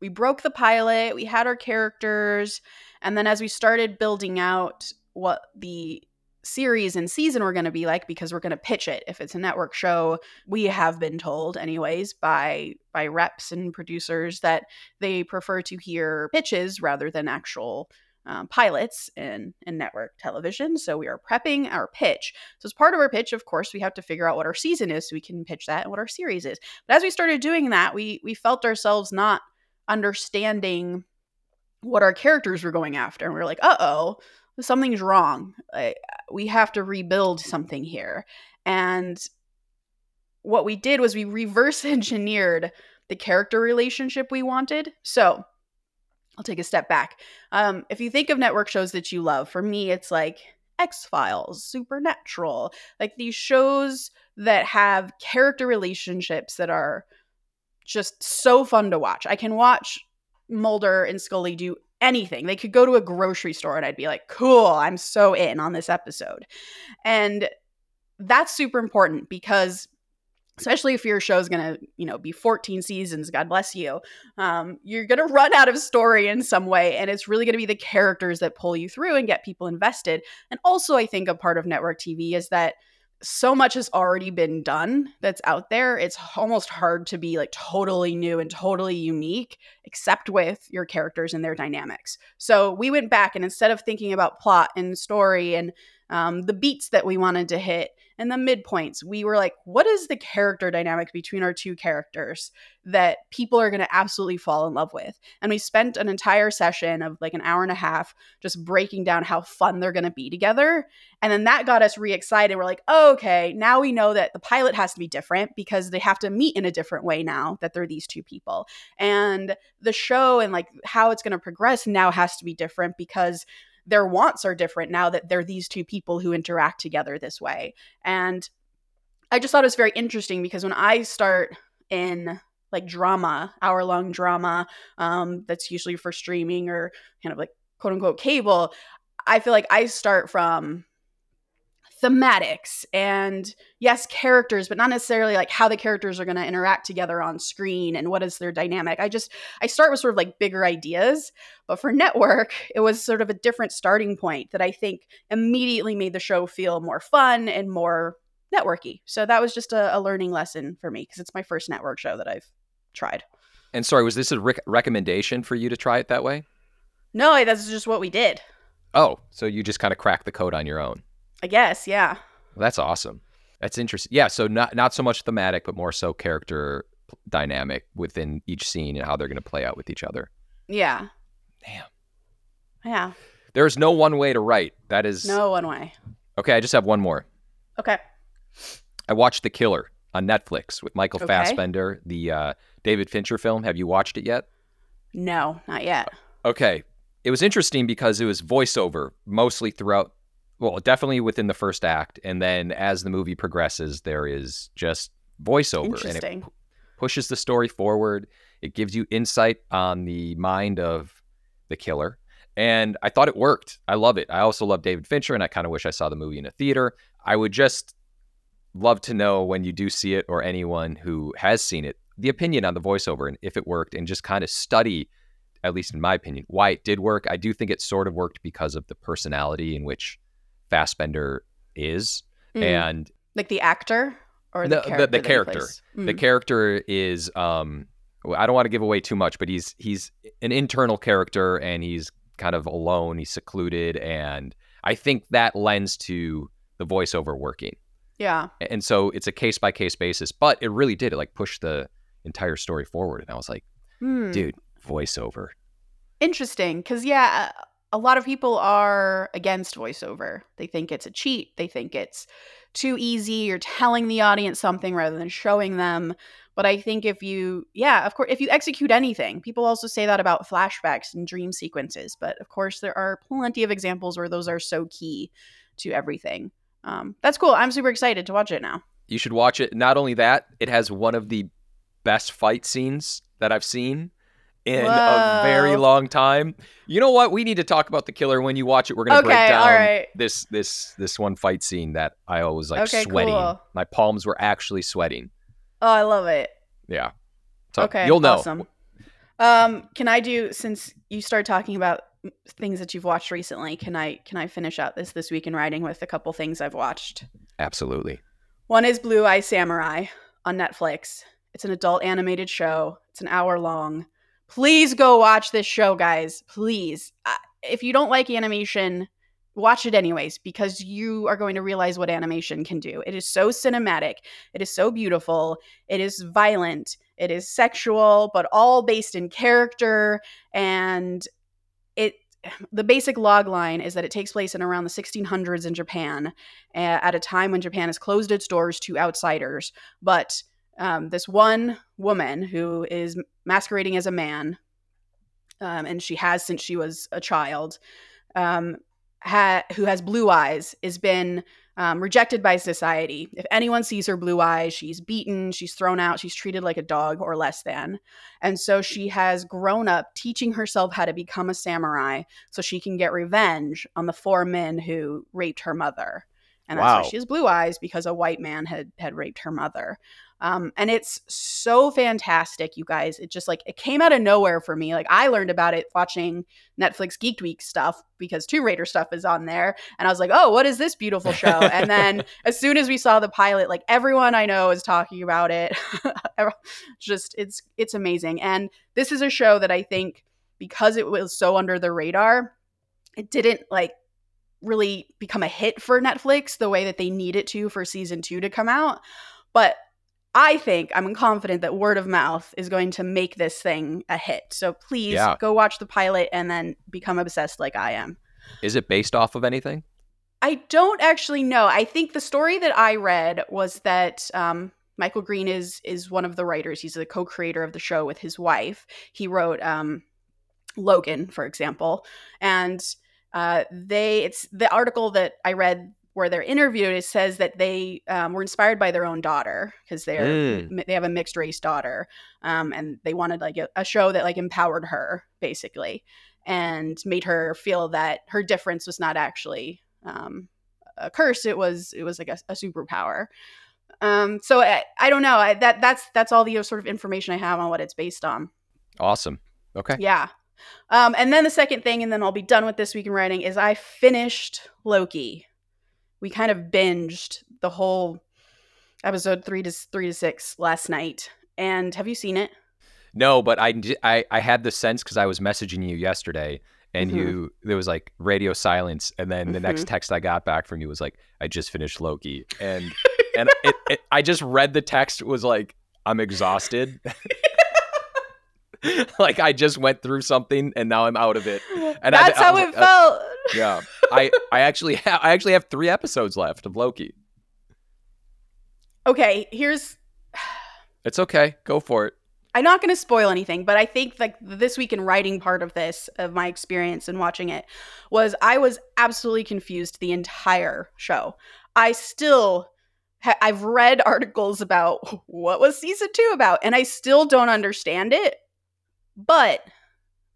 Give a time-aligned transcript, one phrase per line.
[0.01, 2.61] we broke the pilot, we had our characters,
[3.03, 6.03] and then as we started building out what the
[6.45, 9.21] series and season were going to be like because we're going to pitch it if
[9.21, 10.19] it's a network show
[10.49, 14.65] we have been told anyways by by reps and producers that
[14.99, 17.89] they prefer to hear pitches rather than actual
[18.27, 20.77] um, pilots in, in network television.
[20.77, 22.35] So we are prepping our pitch.
[22.59, 24.55] So as part of our pitch, of course, we have to figure out what our
[24.55, 26.59] season is so we can pitch that and what our series is.
[26.87, 29.43] But as we started doing that, we we felt ourselves not
[29.89, 31.05] understanding
[31.83, 34.17] what our characters were going after, and we are like, uh oh,
[34.61, 35.55] something's wrong.
[36.31, 38.25] we have to rebuild something here.
[38.65, 39.19] And
[40.43, 42.71] what we did was we reverse engineered
[43.09, 44.93] the character relationship we wanted.
[45.03, 45.45] So
[46.43, 47.21] I'll take a step back.
[47.53, 50.39] Um, if you think of network shows that you love, for me, it's like
[50.77, 57.05] X Files, Supernatural, like these shows that have character relationships that are
[57.85, 59.25] just so fun to watch.
[59.25, 60.01] I can watch
[60.49, 62.47] Mulder and Scully do anything.
[62.47, 65.61] They could go to a grocery store and I'd be like, cool, I'm so in
[65.61, 66.45] on this episode.
[67.05, 67.49] And
[68.19, 69.87] that's super important because
[70.59, 74.01] especially if your show is going to you know be 14 seasons god bless you.
[74.39, 77.55] Um, you're going to run out of story in some way and it's really going
[77.55, 80.23] to be the characters that pull you through and get people invested.
[80.51, 82.75] And also i think a part of network tv is that
[83.23, 85.97] so much has already been done that's out there.
[85.97, 91.33] It's almost hard to be like totally new and totally unique except with your characters
[91.33, 92.19] and their dynamics.
[92.39, 95.73] So we went back and instead of thinking about plot and story and
[96.11, 99.03] um, the beats that we wanted to hit and the midpoints.
[99.03, 102.51] We were like, what is the character dynamic between our two characters
[102.85, 105.19] that people are going to absolutely fall in love with?
[105.41, 109.05] And we spent an entire session of like an hour and a half just breaking
[109.05, 110.87] down how fun they're going to be together.
[111.21, 112.57] And then that got us re excited.
[112.57, 115.91] We're like, oh, okay, now we know that the pilot has to be different because
[115.91, 118.67] they have to meet in a different way now that they're these two people.
[118.99, 122.97] And the show and like how it's going to progress now has to be different
[122.97, 123.47] because
[123.87, 127.75] their wants are different now that they're these two people who interact together this way.
[128.05, 128.49] And
[129.31, 131.57] I just thought it was very interesting because when I start
[131.91, 134.67] in like drama, hour long drama,
[134.99, 138.73] um, that's usually for streaming or kind of like quote unquote cable,
[139.27, 140.85] I feel like I start from
[142.03, 146.85] thematics and yes characters but not necessarily like how the characters are going to interact
[146.85, 148.99] together on screen and what is their dynamic.
[148.99, 149.31] I just
[149.61, 151.33] i start with sort of like bigger ideas
[151.69, 155.95] but for network it was sort of a different starting point that i think immediately
[155.95, 158.17] made the show feel more fun and more
[158.53, 159.01] networky.
[159.05, 161.99] So that was just a, a learning lesson for me because it's my first network
[161.99, 162.47] show that i've
[162.93, 163.25] tried.
[163.73, 166.45] And sorry was this a rec- recommendation for you to try it that way?
[167.15, 168.41] No that's just what we did.
[168.93, 171.03] Oh so you just kind of cracked the code on your own
[171.43, 172.15] I guess, yeah.
[172.55, 173.21] Well, that's awesome.
[173.61, 174.11] That's interesting.
[174.13, 176.85] Yeah, so not not so much thematic, but more so character
[177.29, 180.31] dynamic within each scene and how they're going to play out with each other.
[180.69, 181.09] Yeah.
[181.65, 181.85] Damn.
[182.85, 183.13] Yeah.
[183.55, 184.75] There's no one way to write.
[184.89, 185.93] That is no one way.
[186.39, 187.27] Okay, I just have one more.
[187.79, 187.99] Okay.
[189.09, 191.27] I watched The Killer on Netflix with Michael okay.
[191.27, 193.63] Fassbender, the uh, David Fincher film.
[193.65, 194.49] Have you watched it yet?
[195.13, 196.09] No, not yet.
[196.45, 196.83] Okay.
[197.25, 200.13] It was interesting because it was voiceover mostly throughout
[200.63, 205.11] well, definitely within the first act, and then as the movie progresses, there is just
[205.43, 206.53] voiceover, and it pu-
[206.97, 208.29] pushes the story forward.
[208.61, 211.21] It gives you insight on the mind of
[211.69, 212.17] the killer,
[212.57, 213.81] and I thought it worked.
[213.89, 214.29] I love it.
[214.31, 216.47] I also love David Fincher, and I kind of wish I saw the movie in
[216.47, 216.95] a theater.
[217.25, 217.95] I would just
[218.73, 222.29] love to know when you do see it, or anyone who has seen it, the
[222.29, 225.09] opinion on the voiceover and if it worked, and just kind of study
[225.65, 227.27] at least in my opinion, why it did work.
[227.31, 230.19] I do think it sort of worked because of the personality in which
[230.73, 231.45] Fassbender
[231.77, 232.23] is,
[232.57, 232.63] Mm.
[232.63, 234.17] and like the actor
[234.55, 235.07] or The- the, the- character.
[235.07, 235.59] the that he character.
[235.61, 235.83] plays?
[235.95, 236.19] the Mm.
[236.19, 237.31] character is.
[237.37, 237.87] Um,
[238.37, 240.13] I don't want to give away too much, but he's he's
[240.43, 243.19] an internal character, and he's kind of alone.
[243.19, 247.77] He's secluded, and I think that lends to the voiceover working.
[248.19, 248.49] yeah.
[248.71, 251.13] And so it's a case by case basis, but it really did.
[251.13, 251.89] It like push the
[252.25, 253.65] entire story forward, and I was like,
[254.01, 254.31] Hmm.
[254.31, 254.55] dude,
[254.87, 255.49] voiceover.
[256.21, 257.51] Interesting, because yeah,
[257.93, 260.43] a lot of people are against voiceover.
[260.57, 261.57] They think it's a cheat.
[261.57, 262.27] They think it's
[262.73, 263.33] too easy.
[263.33, 266.15] You're telling the audience something rather than showing them.
[266.55, 270.07] But I think if you, yeah, of course, if you execute anything, people also say
[270.07, 272.17] that about flashbacks and dream sequences.
[272.19, 275.31] But of course, there are plenty of examples where those are so key
[275.79, 276.51] to everything.
[276.85, 277.53] Um, that's cool.
[277.53, 278.83] I'm super excited to watch it now.
[279.09, 279.75] You should watch it.
[279.75, 281.49] Not only that, it has one of the
[282.05, 284.11] best fight scenes that I've seen
[284.65, 286.55] in a very long time.
[286.87, 287.33] You know what?
[287.33, 288.97] We need to talk about the killer when you watch it.
[288.97, 290.07] We're gonna break down right.
[290.15, 293.35] this this this one fight scene that I was like Okay, sweating.
[293.35, 293.61] cool.
[293.75, 295.31] My palms were actually sweating.
[295.81, 296.51] Oh, I love it.
[296.89, 297.13] Yeah.
[297.75, 298.35] So okay, you'll know.
[298.35, 298.67] Awesome.
[299.39, 302.03] Um, can I do since you started talking about
[302.47, 303.77] things that you've watched recently?
[303.77, 306.61] Can I can I finish out this this week in writing with a couple things
[306.61, 307.25] I've watched?
[307.59, 308.21] Absolutely.
[308.69, 310.07] One is Blue Eye Samurai
[310.45, 311.23] on Netflix.
[311.55, 312.99] It's an adult animated show.
[313.11, 314.07] It's an hour long.
[314.49, 316.43] Please go watch this show, guys.
[316.49, 317.13] Please.
[317.25, 319.09] Uh, if you don't like animation,
[319.55, 323.03] watch it anyways because you are going to realize what animation can do.
[323.07, 324.15] It is so cinematic.
[324.55, 325.59] It is so beautiful.
[325.89, 326.97] It is violent.
[327.17, 330.21] It is sexual, but all based in character
[330.53, 331.27] and
[331.97, 332.15] it
[332.73, 336.33] the basic log line is that it takes place in around the 1600s in Japan
[336.75, 339.73] a- at a time when Japan has closed its doors to outsiders.
[340.01, 340.43] But
[340.83, 344.59] um, this one woman who is masquerading as a man,
[345.61, 347.79] um, and she has since she was a child,
[348.35, 348.79] um,
[349.21, 351.45] ha- who has blue eyes, has been
[351.77, 353.29] um, rejected by society.
[353.35, 356.83] If anyone sees her blue eyes, she's beaten, she's thrown out, she's treated like a
[356.83, 358.01] dog or less than.
[358.41, 362.81] And so she has grown up teaching herself how to become a samurai so she
[362.81, 366.27] can get revenge on the four men who raped her mother.
[366.69, 367.03] And that's Wow.
[367.03, 369.99] why she has blue eyes because a white man had had raped her mother.
[370.41, 373.21] Um, and it's so fantastic, you guys.
[373.21, 374.93] It just like it came out of nowhere for me.
[374.93, 376.45] Like I learned about it watching
[376.81, 380.33] Netflix Geek Week stuff because Tomb Raider stuff is on there, and I was like,
[380.33, 383.69] "Oh, what is this beautiful show?" and then as soon as we saw the pilot,
[383.69, 385.77] like everyone I know is talking about it.
[386.99, 390.25] just it's it's amazing, and this is a show that I think
[390.59, 392.53] because it was so under the radar,
[393.17, 393.93] it didn't like
[394.63, 398.23] really become a hit for Netflix the way that they need it to for season
[398.23, 399.01] two to come out.
[399.53, 399.77] But
[400.35, 404.17] I think I'm confident that word of mouth is going to make this thing a
[404.17, 404.45] hit.
[404.51, 405.37] So please Yeah.
[405.39, 408.17] go watch the pilot and then become obsessed like I am.
[408.63, 409.83] Is it based off of anything?
[410.41, 411.67] I don't actually know.
[411.67, 416.25] I think the story that I read was that um, Michael Green is is one
[416.25, 416.81] of the writers.
[416.81, 418.87] He's the co-creator of the show with his wife.
[419.13, 420.03] He wrote um,
[420.77, 422.05] Logan, for example,
[422.41, 422.83] and
[423.35, 424.25] uh, they.
[424.25, 426.93] It's the article that I read where they're interviewed.
[426.93, 430.27] It says that they um, were inspired by their own daughter because they're
[430.63, 430.87] Mm.
[430.87, 432.09] they have a mixed race daughter,
[432.43, 436.05] um, and they wanted like a, a show that like empowered her basically
[436.47, 440.49] and made her feel that her difference was not actually um,
[440.99, 441.47] a curse.
[441.47, 443.27] It was it was like a, a superpower.
[444.01, 445.37] Um, so I, I don't know.
[445.37, 447.95] I, that that's that's all the uh, sort of information I have on what it's
[447.95, 448.51] based on.
[448.99, 449.39] Awesome.
[449.77, 449.97] Okay.
[449.99, 450.29] Yeah.
[450.91, 453.13] Um, and then the second thing, and then I'll be done with this week in
[453.13, 455.47] writing, is I finished Loki.
[456.21, 458.23] We kind of binged the whole
[459.05, 461.31] episode three to three to six last night.
[461.59, 462.51] And have you seen it?
[463.15, 466.61] No, but I I, I had the sense because I was messaging you yesterday,
[466.95, 467.15] and Mhm.
[467.17, 469.87] you there was like radio silence, and then the next Mhm.
[469.87, 472.93] text I got back from you was like, "I just finished Loki," and
[473.37, 475.75] and it, it, I just read the text was like,
[476.07, 477.01] "I'm exhausted."
[479.19, 481.63] like I just went through something and now I'm out of it.
[482.05, 483.23] And I- That's I how it like, uh, felt.
[483.55, 487.15] Yeah, I I actually ha- I actually have three episodes left of Loki.
[489.07, 489.99] okay, here's
[491.05, 492.15] It's okay, go for it.
[492.55, 495.63] I'm not going to spoil anything, but I think like this week in writing part
[495.63, 497.65] of this of my experience and watching it
[498.11, 501.35] was I was absolutely confused the entire show.
[501.75, 502.69] I still
[503.23, 508.13] ha- I've read articles about what was season 2 about and I still don't understand
[508.13, 508.37] it.
[509.17, 509.67] But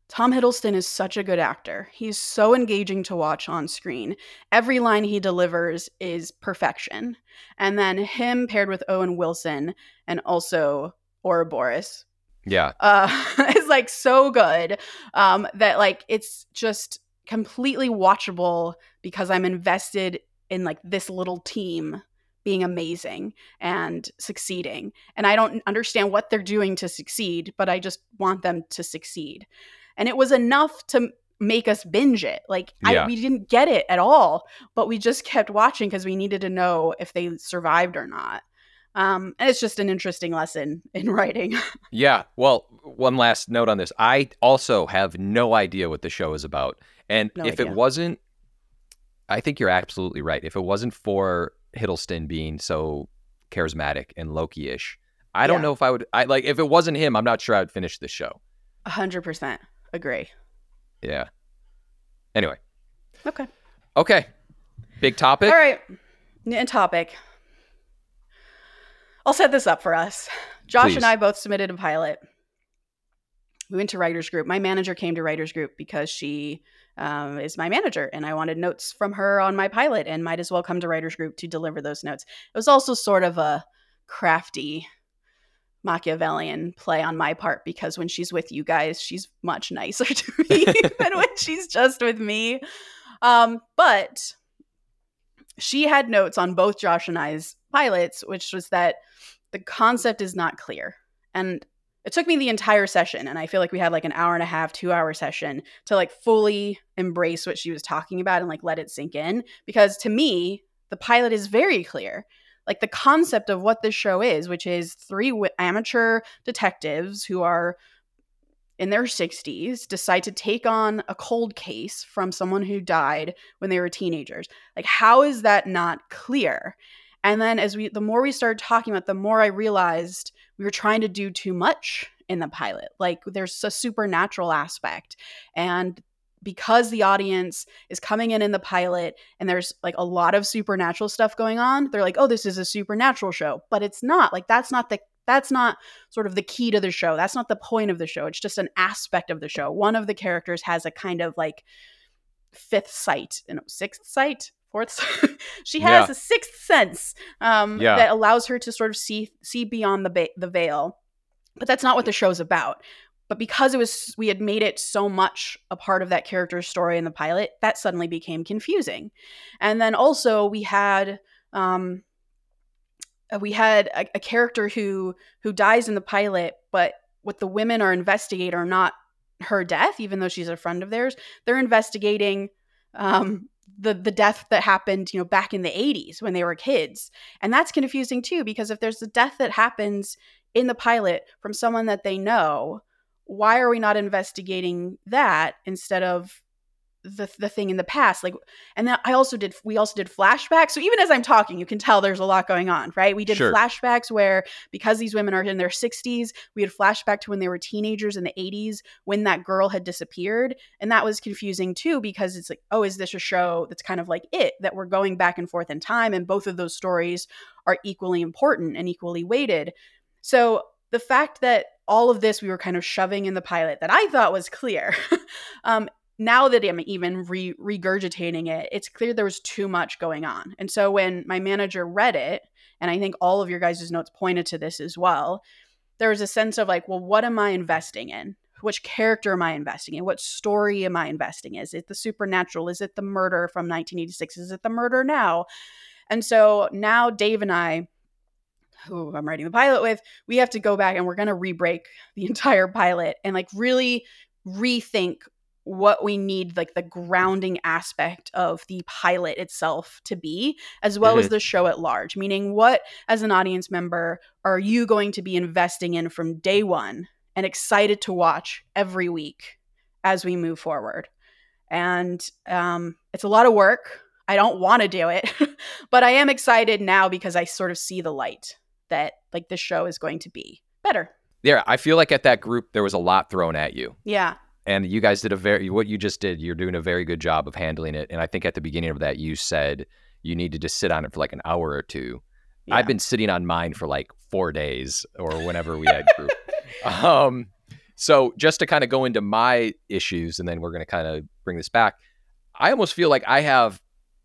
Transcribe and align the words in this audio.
Tom 0.09 0.33
Hiddleston 0.33 0.75
is 0.75 0.87
such 0.87 1.16
a 1.16 1.25
good 1.25 1.38
actor. 1.38 1.88
He's 1.92 2.18
so 2.18 2.54
engaging 2.54 3.02
to 3.04 3.16
watch 3.16 3.49
on 3.49 3.66
screen. 3.66 4.16
Every 4.52 4.78
line 4.78 5.04
he 5.04 5.18
delivers 5.18 5.88
is 5.99 6.30
perfection. 6.30 7.16
And 7.59 7.78
then 7.78 7.99
him 7.99 8.47
paired 8.47 8.68
with 8.68 8.85
Owen 8.88 9.16
Wilson 9.16 9.75
and 10.06 10.21
also 10.25 10.95
Ouroboros 11.25 12.04
Yeah. 12.45 12.73
uh, 12.78 13.25
is 13.56 13.66
like 13.66 13.88
so 13.88 14.30
good 14.30 14.78
um, 15.14 15.49
that 15.54 15.78
like 15.78 16.04
it's 16.09 16.47
just 16.54 17.00
completely 17.26 17.88
watchable 17.88 18.75
because 19.02 19.30
I'm 19.30 19.45
invested 19.45 20.21
in 20.49 20.62
like 20.62 20.78
this 20.85 21.11
little 21.11 21.38
team 21.40 22.00
being 22.47 22.62
amazing 22.62 23.35
and 23.61 24.09
succeeding. 24.19 24.93
And 25.17 25.26
I 25.26 25.35
don't 25.35 25.61
understand 25.67 26.12
what 26.12 26.31
they're 26.31 26.41
doing 26.41 26.76
to 26.76 26.88
succeed, 26.88 27.53
but 27.59 27.69
I 27.69 27.81
just 27.81 27.99
want 28.19 28.43
them 28.43 28.62
to 28.71 28.85
succeed. 28.85 29.49
And 29.97 30.09
it 30.09 30.17
was 30.17 30.31
enough 30.31 30.87
to 30.88 31.11
make 31.41 31.67
us 31.67 31.83
binge 31.83 32.25
it. 32.25 32.43
Like 32.49 32.73
Yeah. 32.88 33.03
I, 33.03 33.07
we 33.07 33.17
didn't 33.21 33.49
get 33.49 33.67
it 33.67 33.85
at 33.88 33.99
all, 33.99 34.47
but 34.76 34.87
we 34.87 34.97
just 34.97 35.25
kept 35.25 35.50
watching 35.50 35.88
because 35.88 36.05
we 36.05 36.15
needed 36.15 36.41
to 36.43 36.49
know 36.49 36.95
if 37.00 37.12
they 37.12 37.37
survived 37.37 37.97
or 37.97 38.07
not. 38.07 38.45
Um, 38.95 39.35
and 39.41 39.50
it's 39.50 39.59
just 39.61 39.81
an 39.81 39.91
interesting 39.91 40.31
lesson 40.31 40.83
in 40.95 41.11
writing. 41.11 41.55
Yeah. 41.91 42.23
Well, 42.37 42.67
one 42.85 43.17
last 43.17 43.49
note 43.50 43.69
on 43.69 43.79
this. 43.79 43.93
I 43.99 44.29
also 44.41 44.87
have 44.87 45.19
no 45.19 45.55
idea 45.55 45.88
what 45.91 46.03
the 46.03 46.11
show 46.11 46.33
is 46.35 46.45
about. 46.45 46.79
And 47.09 47.33
No 47.37 47.45
if 47.45 47.55
idea. 47.55 47.67
it 47.67 47.73
wasn't, 47.75 48.21
I 49.29 49.41
think 49.41 49.59
you're 49.59 49.69
absolutely 49.69 50.23
right. 50.23 50.45
If 50.45 50.55
it 50.55 50.61
wasn't 50.61 50.95
for 50.95 51.53
Hiddleston 51.76 52.28
being 52.28 52.59
so 52.59 53.09
charismatic 53.50 54.11
and 54.16 54.33
Loki 54.33 54.68
ish, 54.68 54.99
I 55.35 55.47
don't 55.47 55.62
know 55.62 55.73
if 55.73 55.83
I 55.83 55.90
would. 55.90 56.06
I 56.12 56.25
like 56.25 56.45
if 56.45 56.59
it 56.59 56.68
wasn't 56.68 56.97
him. 56.97 57.14
I'm 57.14 57.25
not 57.25 57.40
sure 57.40 57.54
I 57.54 57.61
would 57.61 57.71
finish 57.71 57.99
the 57.99 58.09
show. 58.09 58.40
A 58.87 58.90
hundred 58.90 59.23
percent 59.23 59.61
agree. 59.92 60.28
Yeah. 61.02 61.28
Anyway. 62.35 62.56
Okay. 63.26 63.47
Okay. 63.97 64.26
Big 65.00 65.16
topic. 65.16 65.52
All 65.52 65.59
right. 65.59 65.80
N- 66.47 66.66
topic. 66.66 67.14
I'll 69.25 69.33
set 69.33 69.50
this 69.50 69.66
up 69.66 69.83
for 69.83 69.95
us. 69.95 70.28
Josh 70.66 70.92
Please. 70.92 70.97
and 70.97 71.04
I 71.04 71.16
both 71.16 71.37
submitted 71.37 71.71
a 71.71 71.75
pilot. 71.75 72.21
We 73.71 73.77
went 73.77 73.91
to 73.91 73.99
writers 73.99 74.31
group. 74.31 74.47
My 74.47 74.59
manager 74.59 74.95
came 74.95 75.15
to 75.17 75.23
writers 75.23 75.53
group 75.53 75.73
because 75.77 76.09
she 76.09 76.63
um, 76.97 77.39
is 77.39 77.59
my 77.59 77.69
manager, 77.69 78.09
and 78.13 78.25
I 78.25 78.35
wanted 78.35 78.59
notes 78.59 78.93
from 78.93 79.13
her 79.13 79.41
on 79.41 79.57
my 79.57 79.69
pilot, 79.69 80.07
and 80.07 80.23
might 80.23 80.41
as 80.41 80.51
well 80.51 80.63
come 80.63 80.81
to 80.81 80.89
writers 80.89 81.17
group 81.17 81.37
to 81.39 81.49
deliver 81.49 81.83
those 81.83 82.05
notes. 82.05 82.25
It 82.25 82.57
was 82.57 82.69
also 82.69 82.95
sort 82.95 83.25
of 83.25 83.39
a 83.39 83.65
crafty 84.07 84.87
Machiavellian 85.87 86.75
play 86.77 87.03
on 87.03 87.17
my 87.17 87.33
part 87.33 87.65
because 87.65 87.97
when 87.97 88.09
she's 88.09 88.33
with 88.33 88.53
you 88.53 88.65
guys, 88.65 89.01
she's 89.01 89.29
much 89.43 89.73
nicer 89.73 90.05
to 90.15 90.33
me 90.51 90.65
than 90.99 91.17
when 91.17 91.37
she's 91.37 91.67
just 91.67 92.03
with 92.03 92.19
me. 92.19 92.61
Um, 93.23 93.61
but 93.77 94.35
she 95.59 95.85
had 95.85 96.11
notes 96.11 96.37
on 96.37 96.55
both 96.55 96.79
Josh 96.79 97.09
and 97.09 97.19
I's 97.19 97.57
pilots, 97.73 98.23
which 98.27 98.53
was 98.53 98.69
that 98.69 98.97
the 99.53 99.59
concept 99.59 100.21
is 100.21 100.35
not 100.35 100.59
clear. 100.59 100.97
And 101.35 101.65
it 102.07 102.13
took 102.13 102.29
me 102.29 102.37
the 102.37 102.49
entire 102.49 102.87
session, 102.87 103.27
and 103.27 103.37
I 103.37 103.49
feel 103.49 103.61
like 103.61 103.73
we 103.73 103.81
had 103.81 103.91
like 103.91 104.05
an 104.05 104.13
hour 104.13 104.35
and 104.35 104.43
a 104.43 104.47
half, 104.47 104.73
two 104.73 104.93
hour 104.93 105.13
session 105.13 105.63
to 105.87 105.97
like 105.97 106.13
fully 106.13 106.79
embrace 106.97 107.45
what 107.47 107.59
she 107.59 107.73
was 107.73 107.83
talking 107.83 108.21
about 108.21 108.41
and 108.41 108.49
like 108.49 108.63
let 108.63 108.79
it 108.79 108.91
sink 108.91 109.17
in. 109.17 109.43
Because 109.67 109.97
to 109.99 110.09
me, 110.09 110.63
the 110.89 110.97
pilot 110.97 111.33
is 111.33 111.49
very 111.49 111.83
clear. 111.83 112.25
Like 112.65 112.78
the 112.78 112.87
concept 112.87 113.50
of 113.50 113.61
what 113.61 113.83
this 113.83 113.95
show 113.95 114.23
is, 114.23 114.49
which 114.49 114.69
is 114.69 114.95
three 114.95 115.30
w- 115.30 115.50
amateur 115.59 116.21
detectives 116.45 117.25
who 117.25 117.43
are 117.43 117.76
in 118.78 118.91
their 118.91 119.04
60s 119.04 119.89
decide 119.89 120.23
to 120.23 120.33
take 120.33 120.65
on 120.65 121.02
a 121.09 121.15
cold 121.15 121.57
case 121.57 122.04
from 122.04 122.30
someone 122.30 122.63
who 122.63 122.80
died 122.80 123.35
when 123.59 123.69
they 123.69 123.80
were 123.80 123.89
teenagers. 123.89 124.47
Like 124.76 124.85
how 124.85 125.23
is 125.23 125.43
that 125.43 125.67
not 125.67 126.09
clear? 126.09 126.76
And 127.25 127.43
then 127.43 127.59
as 127.59 127.76
we 127.76 127.89
the 127.89 128.00
more 128.00 128.23
we 128.23 128.30
started 128.30 128.63
talking 128.63 128.93
about 128.93 129.04
it, 129.04 129.07
the 129.07 129.15
more 129.15 129.41
I 129.41 129.47
realized 129.47 130.30
we 130.58 130.64
were 130.64 130.71
trying 130.71 131.00
to 131.02 131.08
do 131.08 131.30
too 131.30 131.52
much 131.52 132.10
in 132.28 132.38
the 132.38 132.49
pilot. 132.49 132.88
Like 132.99 133.23
there's 133.26 133.62
a 133.62 133.71
supernatural 133.71 134.52
aspect 134.52 135.16
and 135.54 136.02
because 136.42 136.90
the 136.90 137.02
audience 137.02 137.66
is 137.88 137.99
coming 137.99 138.30
in 138.30 138.40
in 138.40 138.52
the 138.52 138.58
pilot 138.58 139.16
and 139.40 139.49
there's 139.49 139.73
like 139.82 139.97
a 139.99 140.04
lot 140.04 140.34
of 140.34 140.47
supernatural 140.47 141.08
stuff 141.08 141.36
going 141.36 141.58
on, 141.58 141.90
they're 141.90 142.02
like, 142.02 142.16
"Oh, 142.19 142.28
this 142.28 142.47
is 142.47 142.56
a 142.56 142.64
supernatural 142.64 143.32
show." 143.32 143.62
But 143.69 143.82
it's 143.82 144.02
not. 144.02 144.32
Like 144.32 144.47
that's 144.47 144.71
not 144.71 144.88
the 144.88 145.00
that's 145.26 145.50
not 145.50 145.78
sort 146.08 146.26
of 146.26 146.36
the 146.36 146.42
key 146.42 146.71
to 146.71 146.80
the 146.80 146.92
show. 146.92 147.16
That's 147.16 147.34
not 147.34 147.49
the 147.49 147.56
point 147.56 147.90
of 147.90 147.99
the 147.99 148.06
show. 148.06 148.26
It's 148.26 148.38
just 148.38 148.58
an 148.58 148.69
aspect 148.76 149.30
of 149.30 149.40
the 149.40 149.49
show. 149.49 149.73
One 149.73 149.97
of 149.97 150.06
the 150.06 150.14
characters 150.14 150.62
has 150.62 150.86
a 150.86 150.90
kind 150.90 151.21
of 151.21 151.34
like 151.36 151.64
fifth 152.52 152.90
sight, 152.90 153.42
you 153.49 153.56
know, 153.56 153.62
sixth 153.66 154.06
sight, 154.06 154.52
fourth. 154.76 154.91
sight. 154.91 155.41
she 155.65 155.80
has 155.80 156.06
Yeah. 156.08 156.12
a 156.12 156.15
sixth 156.15 156.54
sense 156.56 157.15
um, 157.41 157.80
Yeah. 157.80 157.97
that 157.97 158.10
allows 158.10 158.47
her 158.47 158.58
to 158.58 158.73
sort 158.73 158.91
of 158.91 158.97
see 158.97 159.32
see 159.43 159.65
beyond 159.65 160.04
the 160.04 160.10
ba- 160.10 160.28
the 160.36 160.49
veil. 160.49 160.99
But 161.56 161.67
that's 161.69 161.82
not 161.82 161.97
what 161.97 162.04
the 162.04 162.12
show's 162.12 162.41
about. 162.41 162.82
But 163.28 163.39
because 163.39 163.75
it 163.75 163.78
was, 163.78 164.15
we 164.17 164.28
had 164.28 164.41
made 164.41 164.62
it 164.62 164.78
so 164.78 165.08
much 165.08 165.58
a 165.71 165.76
part 165.76 166.02
of 166.02 166.10
that 166.10 166.25
character's 166.26 166.69
story 166.69 166.97
in 166.99 167.04
the 167.04 167.10
pilot, 167.10 167.50
that 167.60 167.76
suddenly 167.78 168.06
became 168.06 168.45
confusing. 168.45 169.10
And 169.60 169.80
then 169.80 169.95
also 169.97 170.47
we 170.47 170.62
had 170.62 171.19
um, 171.52 172.02
uh, 173.32 173.39
we 173.41 173.52
had 173.52 173.89
a, 173.97 174.06
a 174.15 174.21
character 174.21 174.69
who 174.69 175.15
who 175.43 175.52
dies 175.52 175.89
in 175.89 175.95
the 175.95 176.00
pilot, 176.00 176.54
but 176.71 176.95
what 177.23 177.41
the 177.41 177.47
women 177.49 177.82
are 177.82 177.93
investigating 177.93 178.54
are 178.54 178.65
not 178.67 178.93
her 179.41 179.65
death, 179.65 179.99
even 179.99 180.21
though 180.21 180.28
she's 180.28 180.49
a 180.49 180.56
friend 180.56 180.82
of 180.82 180.91
theirs. 180.91 181.17
They're 181.45 181.58
investigating 181.58 182.50
um, 182.95 183.49
the 183.79 183.95
the 183.95 184.11
death 184.11 184.47
that 184.50 184.63
happened, 184.63 185.13
you 185.13 185.19
know, 185.19 185.25
back 185.25 185.52
in 185.52 185.63
the 185.63 185.71
'80s 185.71 186.23
when 186.23 186.33
they 186.33 186.45
were 186.45 186.55
kids, 186.55 187.11
and 187.41 187.52
that's 187.52 187.73
confusing 187.73 188.23
too 188.23 188.45
because 188.45 188.71
if 188.71 188.81
there's 188.81 189.02
a 189.02 189.07
death 189.07 189.35
that 189.39 189.52
happens 189.52 190.17
in 190.55 190.67
the 190.67 190.75
pilot 190.75 191.23
from 191.41 191.52
someone 191.52 191.87
that 191.87 192.02
they 192.02 192.19
know, 192.19 192.81
why 193.25 193.59
are 193.59 193.69
we 193.69 193.79
not 193.79 193.97
investigating 193.97 194.99
that 195.07 195.57
instead 195.67 196.02
of 196.02 196.43
the 197.06 197.30
the 197.38 197.49
thing 197.49 197.71
in 197.71 197.76
the 197.76 197.84
past 197.84 198.25
like 198.25 198.34
and 198.75 198.88
then 198.88 198.99
i 199.04 199.12
also 199.12 199.36
did 199.36 199.54
we 199.64 199.76
also 199.76 199.95
did 199.95 200.08
flashbacks 200.08 200.73
so 200.73 200.80
even 200.80 200.99
as 200.99 201.10
i'm 201.10 201.23
talking 201.23 201.58
you 201.58 201.66
can 201.66 201.78
tell 201.78 202.00
there's 202.00 202.19
a 202.19 202.25
lot 202.25 202.49
going 202.49 202.69
on 202.69 202.92
right 202.97 203.14
we 203.14 203.25
did 203.25 203.36
Sure. 203.36 203.52
flashbacks 203.52 204.10
where 204.10 204.45
because 204.73 204.99
these 204.99 205.14
women 205.14 205.32
are 205.34 205.42
in 205.42 205.56
their 205.56 205.69
60s 205.69 206.30
we 206.54 206.62
had 206.62 206.71
flashback 206.73 207.21
to 207.21 207.30
when 207.30 207.38
they 207.38 207.49
were 207.49 207.58
teenagers 207.58 208.16
in 208.16 208.25
the 208.25 208.32
80s 208.36 208.78
when 209.04 209.25
that 209.25 209.45
girl 209.45 209.69
had 209.69 209.84
disappeared 209.84 210.56
and 210.80 210.90
that 210.90 211.04
was 211.04 211.21
confusing 211.21 211.75
too 211.75 212.00
because 212.00 212.36
it's 212.36 212.50
like 212.50 212.60
oh 212.71 212.82
is 212.82 212.97
this 212.97 213.14
a 213.14 213.19
show 213.19 213.66
that's 213.69 213.82
kind 213.82 214.00
of 214.00 214.08
like 214.08 214.25
it 214.32 214.54
that 214.60 214.75
we're 214.75 214.86
going 214.86 215.16
back 215.16 215.38
and 215.38 215.49
forth 215.49 215.71
in 215.71 215.80
time 215.80 216.12
and 216.12 216.26
both 216.26 216.47
of 216.47 216.56
those 216.56 216.75
stories 216.75 217.28
are 217.66 217.78
equally 217.84 218.21
important 218.21 218.76
and 218.76 218.88
equally 218.88 219.23
weighted 219.23 219.73
so 220.23 220.62
the 220.90 220.99
fact 220.99 221.40
that 221.40 221.66
all 221.88 222.10
of 222.10 222.21
this 222.21 222.42
we 222.42 222.49
were 222.49 222.58
kind 222.58 222.76
of 222.76 222.84
shoving 222.84 223.26
in 223.26 223.34
the 223.34 223.42
pilot 223.42 223.78
that 223.80 223.92
I 223.92 224.06
thought 224.08 224.32
was 224.32 224.49
clear. 224.49 224.95
um, 225.64 225.88
now 226.19 226.49
that 226.49 226.65
I'm 226.65 226.81
even 226.87 227.25
re- 227.25 227.55
regurgitating 227.55 228.49
it, 228.49 228.69
it's 228.73 228.89
clear 228.89 229.13
there 229.13 229.25
was 229.25 229.41
too 229.41 229.69
much 229.69 229.99
going 229.99 230.25
on. 230.25 230.55
And 230.59 230.71
so 230.71 230.91
when 230.91 231.25
my 231.26 231.41
manager 231.41 231.87
read 231.87 232.17
it, 232.17 232.43
and 232.81 232.91
I 232.91 232.99
think 232.99 233.15
all 233.21 233.43
of 233.43 233.50
your 233.50 233.61
guys' 233.61 233.91
notes 233.91 234.11
pointed 234.15 234.47
to 234.47 234.59
this 234.59 234.81
as 234.81 234.97
well, 234.97 235.43
there 235.99 236.11
was 236.11 236.21
a 236.21 236.26
sense 236.26 236.59
of 236.59 236.69
like, 236.69 236.89
well, 236.89 237.00
what 237.00 237.25
am 237.25 237.39
I 237.39 237.50
investing 237.50 238.11
in? 238.11 238.37
Which 238.63 238.83
character 238.83 239.33
am 239.33 239.43
I 239.43 239.52
investing 239.52 239.95
in? 239.95 240.05
What 240.05 240.21
story 240.21 240.85
am 240.85 240.97
I 240.97 241.09
investing 241.09 241.55
in? 241.55 241.63
Is 241.63 241.75
it 241.75 241.89
the 241.89 241.95
supernatural? 241.95 242.69
Is 242.69 242.81
it 242.81 242.97
the 242.97 243.02
murder 243.02 243.49
from 243.49 243.67
1986? 243.67 244.39
Is 244.39 244.50
it 244.50 244.63
the 244.63 244.69
murder 244.69 245.05
now? 245.05 245.47
And 246.09 246.25
so 246.25 246.69
now 246.73 247.11
Dave 247.11 247.43
and 247.43 247.52
I, 247.52 247.89
who 248.87 249.15
I'm 249.15 249.26
writing 249.26 249.45
the 249.45 249.50
pilot 249.50 249.83
with, 249.83 250.00
we 250.26 250.39
have 250.39 250.50
to 250.50 250.61
go 250.61 250.76
back 250.76 250.97
and 250.97 251.07
we're 251.07 251.15
going 251.15 251.29
to 251.29 251.35
re-break 251.35 251.87
the 252.15 252.25
entire 252.26 252.69
pilot 252.69 253.17
and 253.25 253.35
like 253.35 253.49
really 253.55 254.07
rethink 254.47 255.19
what 255.67 256.05
we 256.05 256.17
need 256.17 256.57
like 256.57 256.75
the 256.75 256.83
grounding 256.83 257.59
aspect 257.65 258.31
of 258.35 258.63
the 258.69 258.81
pilot 258.87 259.37
itself 259.37 260.00
to 260.05 260.15
be 260.15 260.57
as 260.81 260.97
well 260.97 261.19
as 261.19 261.26
Mhm. 261.26 261.31
the 261.31 261.41
show 261.41 261.67
at 261.67 261.81
large 261.81 262.17
meaning 262.17 262.55
what 262.55 262.83
as 263.09 263.23
an 263.23 263.33
audience 263.33 263.69
member 263.69 264.21
are 264.45 264.61
you 264.61 264.87
going 264.87 265.11
to 265.11 265.23
be 265.23 265.35
investing 265.35 265.95
in 265.95 266.09
from 266.09 266.39
day 266.39 266.63
1 266.63 267.09
and 267.35 267.45
excited 267.45 268.00
to 268.02 268.13
watch 268.13 268.65
every 268.76 269.09
week 269.09 269.59
as 270.05 270.25
we 270.25 270.37
move 270.37 270.61
forward 270.61 271.09
and 271.69 272.31
um, 272.47 272.95
it's 273.13 273.25
a 273.25 273.29
lot 273.29 273.45
of 273.47 273.52
work 273.52 274.00
i 274.29 274.37
don't 274.37 274.61
want 274.61 274.83
to 274.83 274.89
do 274.89 275.09
it 275.09 275.33
but 275.91 276.05
i 276.05 276.11
am 276.11 276.29
excited 276.31 276.81
now 276.81 277.09
because 277.09 277.35
i 277.35 277.43
sort 277.43 277.73
of 277.73 277.79
see 277.79 278.00
the 278.00 278.13
light 278.13 278.57
that 278.89 279.15
like 279.33 279.49
this 279.49 279.59
show 279.61 279.85
is 279.87 279.99
going 279.99 280.21
to 280.21 280.31
be 280.31 280.63
better 280.85 281.11
Yeah, 281.43 281.63
I 281.67 281.76
feel 281.76 281.97
like 281.97 282.13
at 282.13 282.23
that 282.23 282.41
group 282.41 282.73
there 282.73 282.83
was 282.85 282.95
a 282.95 282.99
lot 282.99 283.31
thrown 283.31 283.55
at 283.57 283.75
you. 283.75 283.95
Yeah. 284.05 284.35
And 284.67 284.85
you 284.87 285.00
guys 285.00 285.21
did 285.21 285.33
a 285.33 285.37
very 285.37 285.71
what 285.71 285.87
you 285.87 285.97
just 285.97 286.21
did 286.21 286.41
you're 286.41 286.55
doing 286.55 286.75
a 286.75 286.81
very 286.81 287.05
good 287.05 287.21
job 287.21 287.47
of 287.49 287.55
handling 287.55 287.95
it 287.95 288.07
and 288.11 288.21
i 288.21 288.26
think 288.26 288.45
at 288.45 288.55
the 288.55 288.61
beginning 288.61 288.91
of 288.91 288.99
that 288.99 289.19
you 289.19 289.37
said 289.37 289.87
you 290.23 290.35
needed 290.35 290.52
to 290.52 290.59
just 290.59 290.79
sit 290.79 290.91
on 290.91 291.05
it 291.05 291.13
for 291.13 291.21
like 291.21 291.33
an 291.33 291.41
hour 291.45 291.71
or 291.71 291.83
two. 291.83 292.21
Yeah. 292.67 292.76
i've 292.76 292.87
been 292.87 292.99
sitting 292.99 293.31
on 293.31 293.47
mine 293.47 293.75
for 293.75 293.87
like 293.87 294.11
four 294.31 294.52
days 294.52 295.07
or 295.19 295.31
whenever 295.45 295.79
we 295.79 295.87
had 295.87 296.05
group. 296.17 296.31
Um 296.85 297.47
so 297.95 298.35
just 298.37 298.59
to 298.61 298.67
kind 298.67 298.85
of 298.85 298.91
go 298.91 299.07
into 299.07 299.23
my 299.23 299.73
issues 299.89 300.39
and 300.39 300.47
then 300.47 300.61
we're 300.61 300.71
going 300.71 300.83
to 300.83 300.87
kind 300.87 301.07
of 301.07 301.25
bring 301.45 301.57
this 301.57 301.71
back 301.71 301.95
i 302.55 302.71
almost 302.71 302.93
feel 302.93 303.09
like 303.09 303.25
i 303.26 303.41
have 303.41 303.81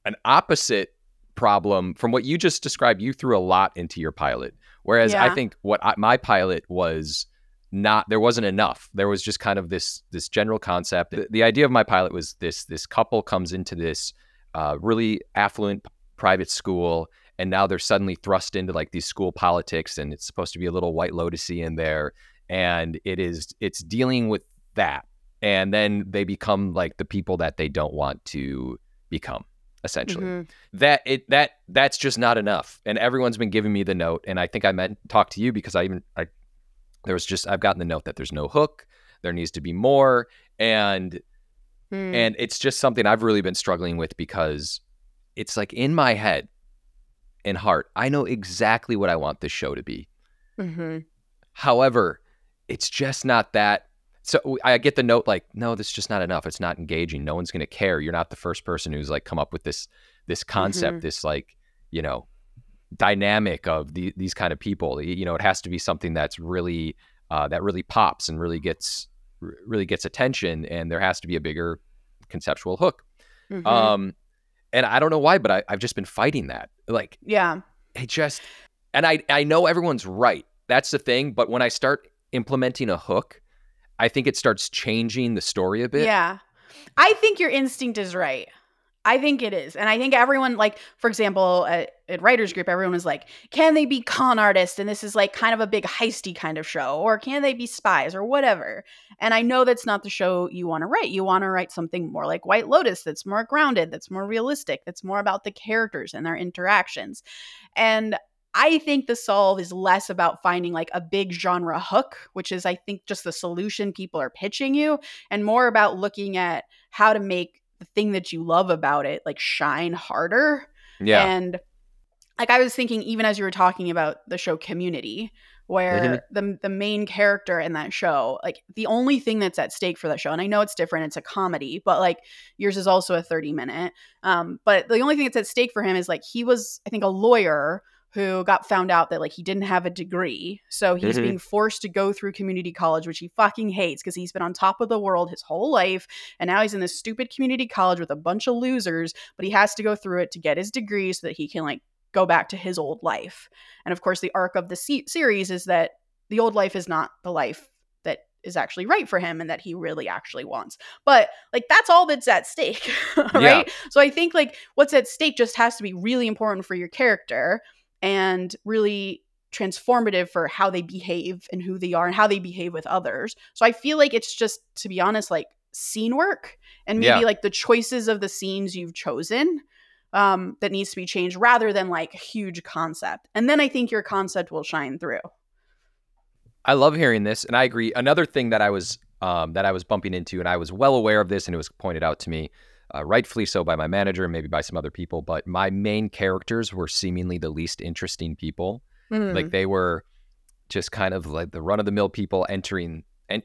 an 0.06 0.16
opposite 0.26 0.90
problem 1.36 1.94
from 1.94 2.12
what 2.12 2.24
you 2.24 2.38
just 2.38 2.62
described. 2.62 3.02
You 3.02 3.14
threw 3.14 3.38
a 3.38 3.40
lot 3.40 3.72
into 3.76 4.02
your 4.02 4.12
pilot 4.12 4.54
whereas 4.84 5.14
i 5.14 5.34
think 5.34 5.56
what 5.62 5.80
I, 5.84 5.94
my 5.98 6.18
pilot 6.18 6.66
was 6.68 7.28
not 7.72 8.10
there 8.10 8.20
wasn't 8.20 8.46
enough. 8.46 8.90
There 8.94 9.08
was 9.08 9.22
just 9.22 9.40
kind 9.40 9.58
of 9.58 9.70
this 9.70 10.04
this 10.12 10.28
general 10.30 10.60
concept. 10.60 11.12
The, 11.12 11.28
the 11.30 11.44
idea 11.44 11.66
of 11.66 11.72
my 11.72 11.84
pilot 11.84 12.14
was 12.14 12.36
this 12.40 12.66
this 12.66 12.86
couple 12.86 13.22
comes 13.22 13.54
into 13.54 13.76
this 13.76 14.14
uh, 14.54 14.78
really 14.82 15.22
affluent 15.36 15.86
private 16.18 16.50
school 16.50 17.08
and 17.40 17.50
now 17.50 17.66
they're 17.66 17.80
suddenly 17.80 18.16
thrust 18.16 18.56
into 18.56 18.74
like 18.74 18.92
these 18.92 19.06
school 19.06 19.32
politics 19.32 19.98
and 19.98 20.14
it's 20.14 20.26
supposed 20.26 20.54
to 20.54 20.60
be 20.60 20.66
a 20.66 20.72
little 20.72 20.94
white 20.94 21.14
lotusy 21.14 21.66
in 21.66 21.76
there 21.76 22.14
and 22.50 23.00
it 23.06 23.20
is 23.20 23.54
it's 23.60 23.82
dealing 23.82 24.30
with 24.30 24.44
that. 24.76 25.06
And 25.42 25.74
then 25.74 26.06
they 26.08 26.24
become 26.24 26.74
like 26.74 26.98
the 26.98 27.06
people 27.06 27.38
that 27.38 27.58
they 27.58 27.68
don't 27.70 27.94
want 27.94 28.24
to 28.26 28.78
become 29.10 29.46
essentially. 29.84 30.26
Mhm. 30.26 30.50
that 30.74 31.02
it 31.06 31.28
that 31.30 31.52
that's 31.70 31.98
just 31.98 32.20
not 32.20 32.38
enough. 32.38 32.80
And 32.86 32.98
everyone's 33.00 33.38
been 33.38 33.50
giving 33.50 33.74
me 33.74 33.84
the 33.84 33.96
note 33.96 34.24
and 34.28 34.40
i 34.40 34.46
think 34.46 34.66
i 34.66 34.72
meant 34.72 35.00
talk 35.10 35.32
to 35.32 35.42
you 35.42 35.52
because 35.52 35.74
i 35.76 35.84
even 35.84 36.04
i 36.16 36.28
there 37.06 37.14
was 37.16 37.26
just 37.26 37.48
i've 37.48 37.60
gotten 37.60 37.80
the 37.80 37.86
note 37.86 38.06
that 38.06 38.16
there's 38.16 38.32
no 38.32 38.48
hook 38.48 38.86
there 39.22 39.34
needs 39.34 39.52
to 39.52 39.62
be 39.62 39.74
more 39.74 40.28
and 40.60 41.20
Mm. 41.92 42.16
and 42.16 42.36
it's 42.40 42.58
just 42.58 42.80
something 42.80 43.06
i've 43.06 43.22
really 43.22 43.42
been 43.42 43.54
struggling 43.56 43.98
with 43.98 44.16
because 44.16 44.80
it's 45.36 45.58
like 45.58 45.74
in 45.74 45.94
my 45.94 46.14
head 46.14 46.48
and 47.44 47.58
heart 47.58 47.92
i 47.98 48.08
know 48.08 48.24
exactly 48.24 48.96
what 48.96 49.10
i 49.10 49.16
want 49.18 49.42
this 49.42 49.52
show 49.52 49.76
to 49.76 49.84
be 49.84 50.08
Mhm. 50.58 51.04
however 51.52 52.22
it's 52.70 52.90
just 52.90 53.26
not 53.26 53.52
that 53.52 53.88
so 54.22 54.40
i 54.64 54.78
get 54.78 54.96
the 54.96 55.04
note 55.04 55.28
like 55.28 55.44
no 55.54 55.76
this 55.76 55.88
is 55.88 55.94
just 55.94 56.10
not 56.10 56.22
enough 56.22 56.46
it's 56.46 56.62
not 56.62 56.80
engaging 56.80 57.26
no 57.26 57.36
one's 57.36 57.52
going 57.52 57.60
to 57.60 57.68
care 57.68 58.00
you're 58.00 58.14
not 58.14 58.30
the 58.30 58.36
first 58.38 58.64
person 58.64 58.94
who's 58.94 59.10
like 59.10 59.26
come 59.26 59.40
up 59.40 59.52
with 59.52 59.64
this 59.64 59.90
this 60.28 60.44
concept 60.46 61.00
Mhm. 61.00 61.02
this 61.02 61.24
like 61.26 61.58
you 61.90 62.02
know 62.02 62.26
dynamic 62.98 63.68
of 63.68 63.94
the, 63.94 64.14
these 64.18 64.34
kind 64.34 64.52
of 64.52 64.60
people 64.60 65.02
you 65.02 65.24
know 65.26 65.34
it 65.36 65.42
has 65.42 65.62
to 65.62 65.70
be 65.70 65.78
something 65.78 66.14
that's 66.14 66.38
really 66.40 66.96
uh, 67.30 67.48
that 67.48 67.64
really 67.64 67.84
pops 67.84 68.28
and 68.28 68.40
really 68.40 68.60
gets 68.60 69.08
really 69.40 69.86
gets 69.86 70.04
attention 70.06 70.66
and 70.66 70.92
there 70.92 71.00
has 71.00 71.20
to 71.20 71.28
be 71.28 71.36
a 71.36 71.40
bigger 71.40 71.80
conceptual 72.30 72.78
hook 72.78 73.04
Mhm. 73.50 73.66
um 73.66 74.16
and 74.72 74.86
i 74.86 75.00
don't 75.00 75.10
know 75.10 75.20
why 75.20 75.38
but 75.38 75.52
I, 75.52 75.64
i've 75.68 75.80
just 75.80 75.96
been 75.96 76.06
fighting 76.06 76.48
that 76.48 76.70
like 76.88 77.18
yeah. 77.26 77.62
it 77.96 78.08
just 78.08 78.42
and 78.94 79.06
i 79.06 79.20
i 79.30 79.44
know 79.44 79.66
everyone's 79.66 80.06
right 80.06 80.46
that's 80.68 80.92
the 80.92 81.00
thing 81.00 81.34
but 81.34 81.50
when 81.50 81.62
i 81.62 81.68
start 81.68 82.08
implementing 82.32 82.90
a 82.90 82.98
hook 82.98 83.42
i 84.00 84.08
think 84.08 84.28
it 84.28 84.38
starts 84.38 84.70
changing 84.70 85.36
the 85.36 85.42
story 85.42 85.84
a 85.84 85.90
bit 85.90 86.06
Yeah. 86.06 86.38
I 86.98 87.14
think 87.20 87.40
your 87.40 87.50
instinct 87.50 87.98
is 87.98 88.16
right. 88.16 88.48
I 89.04 89.18
think 89.18 89.42
it 89.42 89.54
is. 89.54 89.76
And 89.76 89.90
I 89.90 89.98
think 89.98 90.14
everyone, 90.14 90.58
like, 90.58 90.78
for 90.98 91.08
example, 91.08 91.66
at, 91.68 91.92
at 92.08 92.22
Writers 92.22 92.54
Group, 92.54 92.70
everyone 92.70 92.94
was 92.94 93.06
like, 93.06 93.28
can 93.50 93.74
they 93.74 93.86
be 93.86 94.02
con 94.02 94.38
artists? 94.38 94.78
And 94.78 94.88
this 94.88 95.04
is 95.04 95.16
like 95.16 95.34
kind 95.34 95.56
of 95.56 95.60
a 95.60 95.66
big 95.66 95.86
heisty 95.86 96.36
kind 96.36 96.60
of 96.60 96.68
show. 96.68 97.00
Or 97.00 97.18
can 97.18 97.42
they 97.42 97.56
be 97.56 97.66
spies 97.66 98.14
or 98.14 98.24
whatever? 98.24 98.84
And 99.20 99.34
I 99.34 99.42
know 99.42 99.66
that's 99.66 99.88
not 99.88 100.04
the 100.04 100.10
show 100.10 100.48
you 100.52 100.68
want 100.68 100.84
to 100.84 100.88
write. 100.88 101.10
You 101.10 101.24
want 101.24 101.44
to 101.44 101.50
write 101.50 101.72
something 101.72 102.12
more 102.12 102.28
like 102.28 102.46
White 102.46 102.68
Lotus 102.68 103.02
that's 103.02 103.26
more 103.26 103.44
grounded, 103.44 103.90
that's 103.90 104.12
more 104.12 104.28
realistic, 104.28 104.82
that's 104.86 105.04
more 105.04 105.20
about 105.20 105.44
the 105.44 105.52
characters 105.52 106.14
and 106.14 106.24
their 106.24 106.36
interactions. 106.36 107.24
And 107.76 108.18
I 108.54 108.80
think 108.80 109.08
the 109.08 109.16
solve 109.16 109.60
is 109.60 109.72
less 109.72 110.10
about 110.10 110.44
finding 110.44 110.74
like 110.74 110.90
a 110.94 111.02
big 111.02 111.32
genre 111.32 111.80
hook, 111.80 112.18
which 112.34 112.52
is, 112.52 112.66
I 112.66 112.76
think, 112.76 113.06
just 113.06 113.24
the 113.24 113.32
solution 113.32 113.94
people 113.94 114.20
are 114.20 114.30
pitching 114.30 114.76
you, 114.76 115.00
and 115.32 115.46
more 115.46 115.68
about 115.68 115.98
looking 115.98 116.38
at 116.38 116.66
how 116.90 117.14
to 117.14 117.20
make 117.20 117.61
the 117.82 117.88
thing 117.96 118.12
that 118.12 118.32
you 118.32 118.44
love 118.44 118.70
about 118.70 119.06
it 119.06 119.22
like 119.26 119.40
shine 119.40 119.92
harder. 119.92 120.66
yeah 121.02 121.26
And 121.26 121.60
like 122.40 122.50
I 122.50 122.60
was 122.60 122.74
thinking, 122.74 123.02
even 123.04 123.26
as 123.26 123.38
you 123.38 123.44
were 123.44 123.52
talking 123.52 123.92
about 123.92 124.18
the 124.28 124.38
show 124.38 124.56
Community, 124.56 125.32
where 125.68 126.24
the 126.32 126.58
the 126.62 126.70
main 126.70 127.06
character 127.06 127.60
in 127.60 127.74
that 127.74 127.94
show, 127.94 128.40
like 128.44 128.64
the 128.76 128.88
only 128.88 129.20
thing 129.20 129.40
that's 129.40 129.60
at 129.60 129.72
stake 129.72 129.98
for 129.98 130.08
that 130.08 130.20
show, 130.20 130.32
and 130.32 130.42
I 130.42 130.48
know 130.48 130.62
it's 130.62 130.76
different, 130.76 131.06
it's 131.06 131.18
a 131.18 131.22
comedy, 131.22 131.82
but 131.84 132.00
like 132.00 132.20
yours 132.58 132.78
is 132.78 132.88
also 132.88 133.16
a 133.16 133.24
30 133.24 133.54
minute. 133.54 133.94
Um, 134.24 134.60
but 134.66 134.88
the 134.88 135.00
only 135.00 135.16
thing 135.16 135.26
that's 135.26 135.38
at 135.38 135.48
stake 135.48 135.72
for 135.74 135.84
him 135.84 135.96
is 135.96 136.10
like 136.10 136.24
he 136.24 136.44
was, 136.44 136.82
I 136.86 136.90
think, 136.90 137.04
a 137.04 137.08
lawyer 137.08 137.84
who 138.14 138.44
got 138.44 138.68
found 138.68 138.92
out 138.92 139.10
that 139.10 139.22
like 139.22 139.32
he 139.32 139.42
didn't 139.44 139.64
have 139.64 139.86
a 139.86 139.90
degree. 139.90 140.62
So 140.70 140.96
he's 140.96 141.18
Mhm. 141.18 141.22
being 141.24 141.38
forced 141.38 141.82
to 141.84 141.90
go 141.90 142.12
through 142.12 142.34
community 142.34 142.74
college, 142.74 143.08
which 143.08 143.20
he 143.20 143.32
fucking 143.38 143.70
hates 143.70 144.02
because 144.02 144.16
he's 144.16 144.34
been 144.34 144.42
on 144.42 144.52
top 144.54 144.82
of 144.82 144.90
the 144.90 145.00
world 145.00 145.30
his 145.30 145.42
whole 145.42 145.72
life. 145.72 146.08
And 146.40 146.48
now 146.50 146.62
he's 146.62 146.74
in 146.74 146.82
this 146.82 146.98
stupid 147.00 147.34
community 147.34 147.68
college 147.68 148.00
with 148.02 148.12
a 148.12 148.16
bunch 148.18 148.48
of 148.48 148.56
losers, 148.56 149.14
but 149.38 149.46
he 149.46 149.52
has 149.52 149.74
to 149.76 149.84
go 149.84 149.96
through 149.96 150.24
it 150.24 150.32
to 150.32 150.40
get 150.40 150.58
his 150.58 150.72
degree 150.72 151.14
so 151.14 151.28
that 151.28 151.38
he 151.38 151.48
can 151.48 151.64
like 151.64 151.82
go 152.12 152.26
back 152.26 152.50
to 152.50 152.58
his 152.58 152.78
old 152.78 153.00
life. 153.02 153.48
And 153.86 153.94
of 153.94 154.02
course, 154.02 154.20
the 154.20 154.32
arc 154.36 154.56
of 154.58 154.68
the 154.68 154.76
se- 154.76 155.06
series 155.08 155.50
is 155.50 155.64
that 155.66 155.92
the 156.28 156.42
old 156.42 156.54
life 156.54 156.76
is 156.76 156.90
not 156.90 157.12
the 157.24 157.32
life 157.32 157.70
that 158.04 158.20
is 158.44 158.58
actually 158.58 158.88
right 158.88 159.08
for 159.08 159.20
him 159.20 159.40
and 159.40 159.50
that 159.50 159.62
he 159.62 159.74
really 159.74 160.10
actually 160.10 160.44
wants. 160.44 160.78
But 161.06 161.30
like 161.54 161.64
that's 161.70 161.90
all 161.90 162.06
that's 162.06 162.28
at 162.28 162.46
stake, 162.46 162.92
right? 163.34 163.72
So 163.90 164.02
I 164.02 164.10
think 164.10 164.34
like 164.34 164.58
what's 164.76 164.94
at 164.94 165.08
stake 165.08 165.38
just 165.38 165.56
has 165.56 165.78
to 165.78 165.84
be 165.84 165.94
really 165.94 166.28
important 166.28 166.66
for 166.66 166.76
your 166.76 166.90
character 166.90 167.62
and 168.02 168.56
really 168.66 169.24
transformative 169.52 170.30
for 170.30 170.48
how 170.48 170.70
they 170.70 170.82
behave 170.82 171.48
and 171.52 171.62
who 171.62 171.78
they 171.78 171.94
are 171.94 172.06
and 172.06 172.16
how 172.16 172.28
they 172.28 172.40
behave 172.40 172.74
with 172.74 172.88
others. 172.88 173.36
So 173.54 173.66
I 173.66 173.72
feel 173.74 173.98
like 173.98 174.14
it's 174.14 174.34
just 174.34 174.62
to 174.76 174.90
be 174.90 175.02
honest 175.02 175.30
like 175.30 175.48
scene 175.74 176.16
work 176.16 176.58
and 176.88 177.00
maybe 177.00 177.20
Yeah. 177.20 177.26
like 177.26 177.42
the 177.42 177.50
choices 177.50 178.08
of 178.08 178.22
the 178.22 178.30
scenes 178.30 178.76
you've 178.76 178.94
chosen 178.94 179.62
um 180.14 180.58
that 180.60 180.72
needs 180.72 180.90
to 180.90 180.96
be 180.98 181.06
changed 181.06 181.38
rather 181.38 181.72
than 181.72 181.90
like 181.90 182.14
a 182.14 182.18
huge 182.18 182.64
concept. 182.64 183.28
And 183.36 183.50
then 183.50 183.60
I 183.60 183.68
think 183.68 183.92
your 183.92 184.04
concept 184.04 184.52
will 184.52 184.64
shine 184.64 185.00
through. 185.00 185.20
I 186.64 186.74
love 186.74 186.96
hearing 186.96 187.24
this, 187.24 187.44
and 187.44 187.56
I 187.56 187.64
agree. 187.64 187.92
Another 187.96 188.26
thing 188.26 188.52
that 188.52 188.62
I 188.62 188.70
was 188.70 189.00
um, 189.22 189.54
that 189.54 189.66
I 189.66 189.72
was 189.72 189.84
bumping 189.84 190.14
into, 190.14 190.40
and 190.40 190.50
I 190.50 190.58
was 190.58 190.72
well 190.72 190.96
aware 190.96 191.22
of 191.22 191.30
this, 191.30 191.48
and 191.48 191.54
it 191.54 191.58
was 191.58 191.70
pointed 191.70 192.04
out 192.04 192.20
to 192.20 192.30
me, 192.30 192.50
uh, 192.94 193.06
rightfully 193.06 193.46
so 193.46 193.64
by 193.64 193.76
my 193.76 193.88
manager 193.88 194.24
and 194.24 194.34
maybe 194.34 194.48
by 194.48 194.62
some 194.62 194.78
other 194.78 194.92
people. 194.92 195.22
But 195.22 195.48
my 195.48 195.70
main 195.70 196.10
characters 196.10 196.74
were 196.74 196.88
seemingly 196.88 197.38
the 197.38 197.50
least 197.50 197.82
interesting 197.82 198.36
people. 198.36 198.84
Mm. 199.12 199.34
Like 199.34 199.52
they 199.52 199.66
were 199.66 200.04
just 200.70 200.92
kind 200.92 201.14
of 201.14 201.26
like 201.26 201.52
the 201.52 201.62
run 201.62 201.80
of 201.80 201.86
the 201.86 201.92
mill 201.92 202.10
people 202.10 202.46
entering. 202.50 203.04
And 203.30 203.44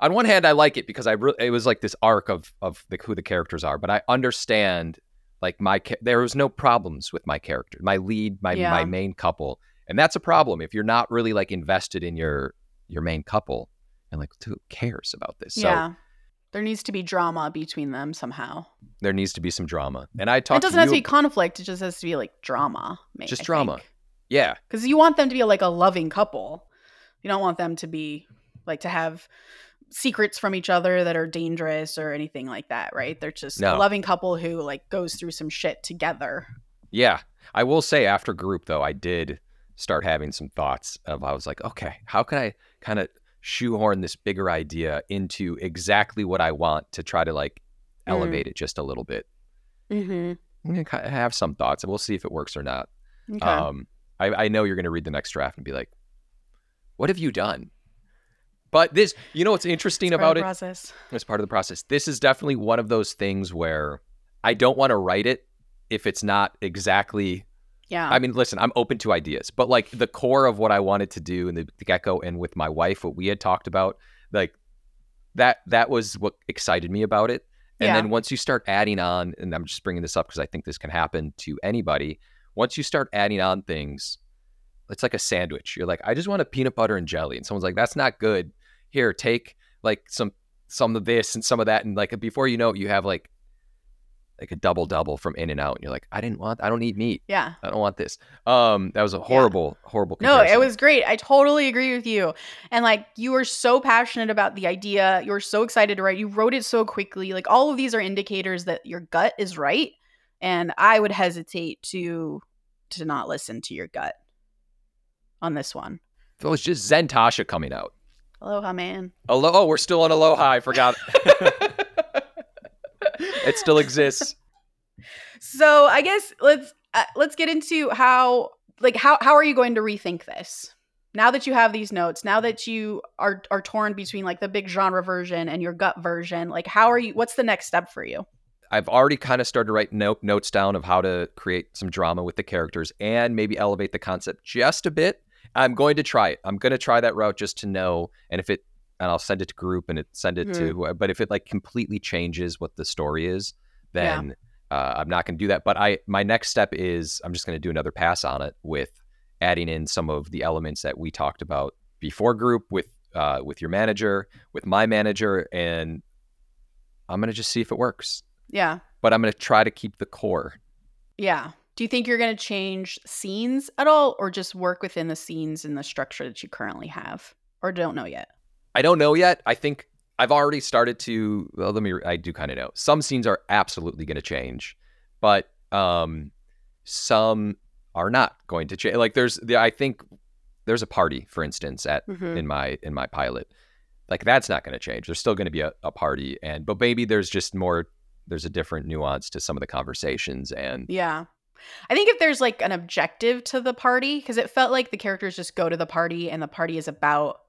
on 0.00 0.12
one 0.12 0.24
hand, 0.24 0.46
I 0.46 0.52
like 0.52 0.76
it 0.76 0.86
because 0.86 1.06
I 1.06 1.12
re- 1.12 1.34
it 1.38 1.50
was 1.50 1.66
like 1.66 1.80
this 1.80 1.96
arc 2.02 2.28
of 2.28 2.52
of 2.60 2.84
the, 2.88 2.98
who 3.04 3.14
the 3.14 3.22
characters 3.22 3.64
are. 3.64 3.78
But 3.78 3.90
I 3.90 4.02
understand 4.08 4.98
like 5.40 5.60
my 5.60 5.80
there 6.02 6.20
was 6.20 6.34
no 6.34 6.48
problems 6.48 7.12
with 7.12 7.26
my 7.26 7.38
character, 7.38 7.78
my 7.82 7.96
lead, 7.96 8.42
my 8.42 8.54
Yeah. 8.54 8.70
my 8.70 8.84
main 8.84 9.14
couple, 9.14 9.60
and 9.88 9.98
that's 9.98 10.16
a 10.16 10.20
problem 10.20 10.60
if 10.60 10.74
you're 10.74 10.84
not 10.84 11.10
really 11.10 11.32
like 11.32 11.52
invested 11.52 12.02
in 12.02 12.16
your 12.16 12.54
your 12.88 13.02
main 13.02 13.22
couple 13.22 13.68
and 14.10 14.20
like 14.20 14.30
who 14.44 14.56
cares 14.68 15.14
about 15.16 15.36
this. 15.38 15.54
So 15.54 15.68
yeah. 15.68 15.92
There 16.54 16.62
needs 16.62 16.82
to 16.84 16.92
be 16.92 17.02
drama 17.02 17.50
between 17.52 17.90
them 17.90 18.14
somehow. 18.14 18.64
there 19.02 19.12
needs 19.12 19.34
to 19.34 19.40
be 19.42 19.50
some 19.50 19.66
drama. 19.66 20.08
And 20.18 20.30
I 20.30 20.40
talked. 20.40 20.64
It 20.64 20.66
doesn't 20.66 20.76
to 20.76 20.80
have 20.80 20.88
to 20.88 20.94
be 20.94 21.02
conflict, 21.02 21.60
it 21.60 21.64
just 21.64 21.82
has 21.82 21.98
to 22.00 22.06
be 22.06 22.16
like 22.16 22.30
drama. 22.40 22.98
ma- 23.18 23.26
Just 23.26 23.42
drama. 23.42 23.74
Think. 23.78 23.90
yeah, 24.30 24.54
because 24.66 24.86
you 24.86 24.96
want 24.96 25.18
them 25.18 25.28
to 25.28 25.34
be 25.34 25.44
like 25.44 25.60
a 25.60 25.66
loving 25.66 26.08
couple. 26.08 26.64
You 27.20 27.28
don't 27.28 27.42
want 27.42 27.58
them 27.58 27.76
to 27.76 27.86
be 27.86 28.26
like 28.66 28.80
to 28.80 28.88
have 28.88 29.28
secrets 29.90 30.38
from 30.38 30.54
each 30.54 30.70
other 30.70 31.04
that 31.04 31.16
are 31.16 31.26
dangerous 31.26 31.98
or 31.98 32.12
anything 32.12 32.46
like 32.46 32.68
that, 32.68 32.94
right? 32.94 33.20
They're 33.20 33.30
just 33.32 33.60
No. 33.60 33.76
a 33.76 33.78
loving 33.78 34.02
couple 34.02 34.36
who 34.36 34.60
like 34.62 34.88
goes 34.88 35.14
through 35.16 35.30
some 35.32 35.48
shit 35.48 35.82
together. 35.82 36.46
Yeah. 36.90 37.20
I 37.54 37.64
will 37.64 37.82
say 37.82 38.06
after 38.06 38.32
group 38.32 38.64
though, 38.66 38.82
I 38.82 38.92
did 38.92 39.40
start 39.76 40.04
having 40.04 40.32
some 40.32 40.48
thoughts 40.48 40.98
of 41.04 41.22
I 41.24 41.32
was 41.32 41.46
like, 41.46 41.62
okay, 41.64 41.96
how 42.06 42.22
can 42.22 42.38
I 42.38 42.54
kind 42.80 42.98
of 42.98 43.08
shoehorn 43.46 44.00
this 44.00 44.16
bigger 44.16 44.50
idea 44.50 45.02
into 45.10 45.58
exactly 45.60 46.24
what 46.24 46.40
I 46.40 46.50
want 46.52 46.90
to 46.92 47.02
try 47.02 47.24
to 47.24 47.32
like 47.34 47.60
Mm. 48.06 48.12
elevate 48.12 48.46
it 48.46 48.54
just 48.54 48.76
a 48.76 48.82
little 48.82 49.04
bit. 49.04 49.26
Mm-hmm. 49.90 50.32
I'm 50.68 50.82
gonna 50.82 51.08
have 51.10 51.32
some 51.34 51.54
thoughts 51.54 51.82
and 51.84 51.88
we'll 51.88 51.96
see 51.98 52.14
if 52.14 52.24
it 52.26 52.32
works 52.32 52.54
or 52.56 52.62
not. 52.62 52.88
Okay. 53.30 53.44
Um, 53.44 53.86
I, 54.20 54.44
I 54.44 54.48
know 54.48 54.64
you're 54.64 54.76
gonna 54.76 54.90
read 54.90 55.04
the 55.04 55.10
next 55.10 55.30
draft 55.30 55.56
and 55.56 55.64
be 55.64 55.72
like, 55.72 55.90
what 56.96 57.08
have 57.08 57.16
you 57.18 57.32
done? 57.32 57.70
But 58.70 58.92
this, 58.94 59.14
you 59.32 59.44
know 59.44 59.52
what's 59.52 59.64
interesting 59.64 60.12
It's 60.12 60.18
part 60.18 60.22
about 60.22 60.30
of 60.32 60.34
the 60.36 60.40
it? 60.40 60.42
process. 60.42 60.92
as 61.12 61.24
part 61.24 61.40
of 61.40 61.44
the 61.44 61.48
process. 61.48 61.82
This 61.84 62.08
is 62.08 62.20
definitely 62.20 62.56
one 62.56 62.78
of 62.78 62.88
those 62.88 63.12
things 63.14 63.54
where 63.54 64.00
I 64.42 64.52
don't 64.54 64.76
want 64.76 64.90
to 64.90 64.96
write 64.96 65.26
it 65.26 65.46
if 65.90 66.06
it's 66.06 66.22
not 66.22 66.56
exactly 66.60 67.44
Yeah. 67.94 68.08
I 68.10 68.18
mean, 68.18 68.32
listen, 68.32 68.58
I'm 68.58 68.72
open 68.74 68.98
to 68.98 69.12
ideas, 69.12 69.50
but 69.50 69.68
like 69.68 69.88
the 69.90 70.06
core 70.06 70.46
of 70.46 70.58
what 70.58 70.72
I 70.72 70.80
wanted 70.80 71.10
to 71.12 71.20
do 71.20 71.48
in 71.48 71.54
the, 71.54 71.68
the 71.78 71.84
get 71.84 72.02
go 72.02 72.20
and 72.20 72.38
with 72.38 72.56
my 72.56 72.68
wife, 72.68 73.04
what 73.04 73.14
we 73.16 73.26
had 73.28 73.40
talked 73.40 73.66
about, 73.66 73.98
like 74.32 74.52
that, 75.36 75.58
that 75.66 75.88
was 75.90 76.18
what 76.18 76.34
excited 76.48 76.90
me 76.90 77.02
about 77.02 77.30
it. 77.30 77.44
And 77.80 77.88
Yeah. 77.88 77.94
then 77.94 78.10
once 78.10 78.30
you 78.30 78.36
start 78.36 78.64
adding 78.66 78.98
on, 78.98 79.34
and 79.38 79.54
I'm 79.54 79.64
just 79.64 79.82
bringing 79.84 80.02
this 80.02 80.16
up 80.16 80.26
because 80.26 80.40
I 80.40 80.46
think 80.46 80.64
this 80.64 80.78
can 80.78 80.90
happen 80.90 81.32
to 81.38 81.58
anybody. 81.62 82.18
Once 82.54 82.76
you 82.76 82.82
start 82.82 83.08
adding 83.12 83.40
on 83.40 83.62
things, 83.62 84.18
it's 84.90 85.02
like 85.02 85.14
a 85.14 85.18
sandwich. 85.18 85.76
You're 85.76 85.86
like, 85.86 86.00
I 86.04 86.14
just 86.14 86.28
want 86.28 86.42
a 86.42 86.44
peanut 86.44 86.74
butter 86.74 86.96
and 86.96 87.06
jelly, 87.08 87.36
and 87.36 87.46
someone's 87.46 87.64
like, 87.64 87.74
that's 87.74 87.96
not 87.96 88.18
good. 88.18 88.52
Here, 88.90 89.12
take 89.12 89.56
like 89.82 90.02
some 90.08 90.32
some 90.68 90.96
of 90.96 91.04
this 91.04 91.34
and 91.34 91.44
some 91.44 91.60
of 91.60 91.66
that, 91.66 91.84
and 91.84 91.96
like 91.96 92.18
before 92.20 92.48
you 92.48 92.56
know 92.56 92.70
it, 92.70 92.76
you 92.76 92.88
have 92.88 93.04
like 93.04 93.30
like 94.40 94.50
a 94.50 94.56
double 94.56 94.84
double 94.86 95.16
from 95.16 95.34
In 95.36 95.48
and 95.50 95.60
Out, 95.60 95.76
and 95.76 95.82
you're 95.84 95.92
like, 95.92 96.06
I 96.10 96.20
didn't 96.20 96.40
want, 96.40 96.60
I 96.62 96.68
don't 96.68 96.82
eat 96.82 96.96
meat. 96.96 97.22
yeah. 97.28 97.54
I 97.62 97.70
don't 97.70 97.78
want 97.78 97.96
this. 97.96 98.18
Um, 98.46 98.90
that 98.94 99.02
was 99.02 99.14
a 99.14 99.20
horrible, 99.20 99.76
horrible. 99.82 100.18
No, 100.20 100.42
it 100.42 100.58
was 100.58 100.76
great. 100.76 101.04
I 101.06 101.16
totally 101.16 101.68
agree 101.68 101.94
with 101.94 102.06
you. 102.06 102.34
And 102.70 102.82
like 102.82 103.06
you 103.16 103.32
were 103.32 103.44
so 103.44 103.80
passionate 103.80 104.30
about 104.30 104.56
the 104.56 104.66
idea. 104.66 105.22
You 105.24 105.30
were 105.32 105.40
so 105.40 105.62
excited 105.62 105.96
to 105.96 106.02
write. 106.02 106.18
You 106.18 106.26
wrote 106.28 106.52
it 106.54 106.64
so 106.64 106.84
quickly. 106.84 107.32
Like 107.32 107.48
all 107.48 107.70
of 107.70 107.76
these 107.76 107.94
are 107.94 108.00
indicators 108.00 108.64
that 108.64 108.84
your 108.84 109.00
gut 109.00 109.34
is 109.38 109.56
right. 109.56 109.92
And 110.40 110.72
I 110.76 110.98
would 110.98 111.12
hesitate 111.12 111.80
to 111.84 112.40
to 112.90 113.04
not 113.04 113.28
listen 113.28 113.60
to 113.62 113.74
your 113.74 113.86
gut 113.86 114.14
on 115.40 115.54
this 115.54 115.74
one. 115.74 116.00
It 116.42 116.46
was 116.46 116.60
just 116.60 116.90
Zentasha 116.90 117.46
coming 117.46 117.72
out. 117.72 117.94
Aloha, 118.42 118.72
man. 118.72 119.12
Aloha. 119.28 119.60
oh, 119.60 119.66
we're 119.66 119.76
still 119.78 120.02
on 120.02 120.10
Aloha. 120.10 120.50
I 120.50 120.60
forgot. 120.60 120.96
it 123.46 123.58
still 123.58 123.78
exists. 123.78 124.36
So 125.40 125.86
I 125.86 126.02
guess 126.02 126.32
let's 126.40 126.72
uh, 126.94 127.04
let's 127.16 127.36
get 127.36 127.48
into 127.48 127.90
how 127.90 128.50
like 128.80 128.96
how 128.96 129.18
how 129.20 129.34
are 129.34 129.44
you 129.44 129.54
going 129.54 129.74
to 129.74 129.80
rethink 129.80 130.24
this 130.24 130.74
now 131.14 131.30
that 131.30 131.46
you 131.46 131.54
have 131.54 131.72
these 131.72 131.92
notes 131.92 132.24
now 132.24 132.40
that 132.40 132.66
you 132.66 133.02
are 133.18 133.42
are 133.50 133.60
torn 133.60 133.94
between 133.94 134.24
like 134.24 134.40
the 134.40 134.48
big 134.48 134.68
genre 134.68 135.02
version 135.02 135.48
and 135.48 135.62
your 135.62 135.72
gut 135.72 136.00
version 136.02 136.48
like 136.48 136.66
how 136.66 136.88
are 136.88 136.98
you 136.98 137.14
what's 137.14 137.34
the 137.34 137.42
next 137.42 137.66
step 137.66 137.92
for 137.92 138.04
you 138.04 138.26
I've 138.70 138.88
already 138.88 139.16
kind 139.16 139.40
of 139.40 139.46
started 139.46 139.68
to 139.68 139.72
write 139.72 139.92
note, 139.92 140.18
notes 140.22 140.50
down 140.50 140.74
of 140.74 140.84
how 140.84 141.00
to 141.00 141.28
create 141.36 141.76
some 141.76 141.90
drama 141.90 142.24
with 142.24 142.34
the 142.34 142.42
characters 142.42 142.92
and 142.98 143.36
maybe 143.36 143.56
elevate 143.56 143.92
the 143.92 144.00
concept 144.00 144.42
just 144.42 144.84
a 144.84 144.90
bit. 144.90 145.22
I'm 145.54 145.74
going 145.74 145.94
to 145.94 146.02
try 146.02 146.30
it. 146.30 146.40
I'm 146.44 146.56
going 146.56 146.72
to 146.72 146.78
try 146.78 147.00
that 147.00 147.14
route 147.14 147.36
just 147.36 147.58
to 147.58 147.66
know, 147.66 148.10
and 148.30 148.40
if 148.40 148.50
it, 148.50 148.64
and 149.00 149.10
I'll 149.10 149.18
send 149.18 149.42
it 149.42 149.48
to 149.48 149.54
group 149.54 149.88
and 149.88 149.98
it 149.98 150.06
send 150.12 150.38
it 150.38 150.54
to. 150.54 150.94
But 150.98 151.10
if 151.10 151.20
it 151.20 151.30
like 151.30 151.46
completely 151.46 151.98
changes 151.98 152.60
what 152.60 152.76
the 152.76 152.84
story 152.84 153.26
is, 153.26 153.54
Yeah. 153.94 154.16
then 154.18 154.34
uh, 154.70 154.94
I'm 154.96 155.08
not 155.08 155.26
going 155.26 155.36
to 155.38 155.42
do 155.44 155.48
that. 155.48 155.62
But 155.64 155.76
I, 155.76 155.98
my 156.06 156.22
next 156.22 156.48
step 156.48 156.72
is 156.72 157.20
I'm 157.24 157.32
just 157.32 157.46
going 157.46 157.56
to 157.56 157.60
do 157.60 157.70
another 157.70 157.92
pass 157.92 158.24
on 158.24 158.42
it 158.42 158.54
with 158.62 158.90
adding 159.40 159.68
in 159.68 159.86
some 159.86 160.08
of 160.10 160.30
the 160.30 160.42
elements 160.42 160.82
that 160.82 160.96
we 160.98 161.10
talked 161.10 161.42
about 161.42 161.74
before 162.00 162.34
group 162.34 162.64
with 162.70 162.86
uh, 163.14 163.40
with 163.44 163.60
your 163.60 163.70
manager, 163.70 164.26
with 164.52 164.66
my 164.66 164.86
manager, 164.86 165.46
and 165.52 166.02
I'm 167.08 167.20
going 167.20 167.28
to 167.30 167.34
just 167.34 167.50
see 167.50 167.60
if 167.60 167.70
it 167.72 167.78
works 167.78 168.22
yeah 168.50 168.78
but 169.00 169.12
I'm 169.14 169.20
going 169.22 169.32
to 169.32 169.38
try 169.38 169.64
to 169.64 169.70
keep 169.70 169.96
the 169.98 170.06
core. 170.06 170.54
yeah 171.18 171.52
do 171.76 171.82
you 171.84 171.88
think 171.88 172.06
you're 172.06 172.18
going 172.18 172.36
to 172.36 172.42
change 172.42 172.98
scenes 173.06 173.70
at 173.78 173.86
all 173.86 174.16
or 174.18 174.30
just 174.30 174.54
work 174.54 174.82
within 174.82 175.08
the 175.08 175.16
scenes 175.16 175.64
and 175.64 175.76
the 175.78 175.82
structure 175.82 176.24
that 176.24 176.42
you 176.42 176.48
currently 176.48 176.86
have 176.88 177.34
or 177.62 177.72
don't 177.72 177.94
know 177.94 178.04
yet 178.04 178.28
I 178.74 178.82
don't 178.82 178.98
know 178.98 179.14
yet. 179.14 179.40
I 179.46 179.54
think 179.54 179.86
I've 180.18 180.32
already 180.32 180.60
started 180.60 180.98
to. 181.00 181.50
Well, 181.54 181.72
let 181.72 181.82
me. 181.82 181.92
I 182.04 182.16
do 182.16 182.32
kind 182.32 182.50
of 182.50 182.56
know. 182.56 182.70
Some 182.74 183.02
scenes 183.02 183.26
are 183.26 183.40
absolutely 183.48 184.04
going 184.04 184.16
to 184.16 184.22
change, 184.22 184.76
but 185.20 185.50
um, 185.72 186.30
some 186.84 187.56
are 187.94 188.10
not 188.10 188.36
going 188.46 188.68
to 188.68 188.76
change. 188.76 188.96
Like 188.96 189.14
there's, 189.14 189.36
the, 189.42 189.56
I 189.56 189.70
think 189.70 190.02
there's 190.66 190.82
a 190.82 190.86
party, 190.86 191.26
for 191.30 191.44
instance, 191.44 191.86
at 191.86 192.06
Mhm. 192.08 192.36
in 192.36 192.46
my 192.46 192.78
in 192.82 192.94
my 192.94 193.06
pilot. 193.06 193.48
Like 194.08 194.24
that's 194.24 194.48
not 194.48 194.64
going 194.64 194.72
to 194.74 194.78
change. 194.78 195.06
There's 195.06 195.18
still 195.18 195.34
going 195.34 195.46
to 195.46 195.50
be 195.50 195.60
a, 195.60 195.72
a 195.82 195.90
party, 195.90 196.38
and 196.42 196.66
but 196.66 196.78
maybe 196.80 197.04
there's 197.04 197.30
just 197.30 197.54
more. 197.54 197.86
There's 198.26 198.44
a 198.46 198.50
different 198.50 198.86
nuance 198.86 199.28
to 199.30 199.40
some 199.40 199.56
of 199.56 199.60
the 199.60 199.66
conversations, 199.66 200.50
and 200.52 200.86
Yeah. 200.88 201.26
I 201.88 201.94
think 201.94 202.08
if 202.10 202.18
there's 202.18 202.40
like 202.40 202.60
an 202.62 202.72
objective 202.72 203.44
to 203.44 203.60
the 203.60 203.72
party, 203.74 204.18
because 204.18 204.36
it 204.38 204.50
felt 204.50 204.70
like 204.72 204.90
the 204.90 204.96
characters 204.96 205.36
just 205.36 205.54
go 205.54 205.68
to 205.68 205.76
the 205.76 205.86
party 205.86 206.30
and 206.30 206.42
the 206.42 206.48
party 206.48 206.76
is 206.78 206.88
about 206.88 207.40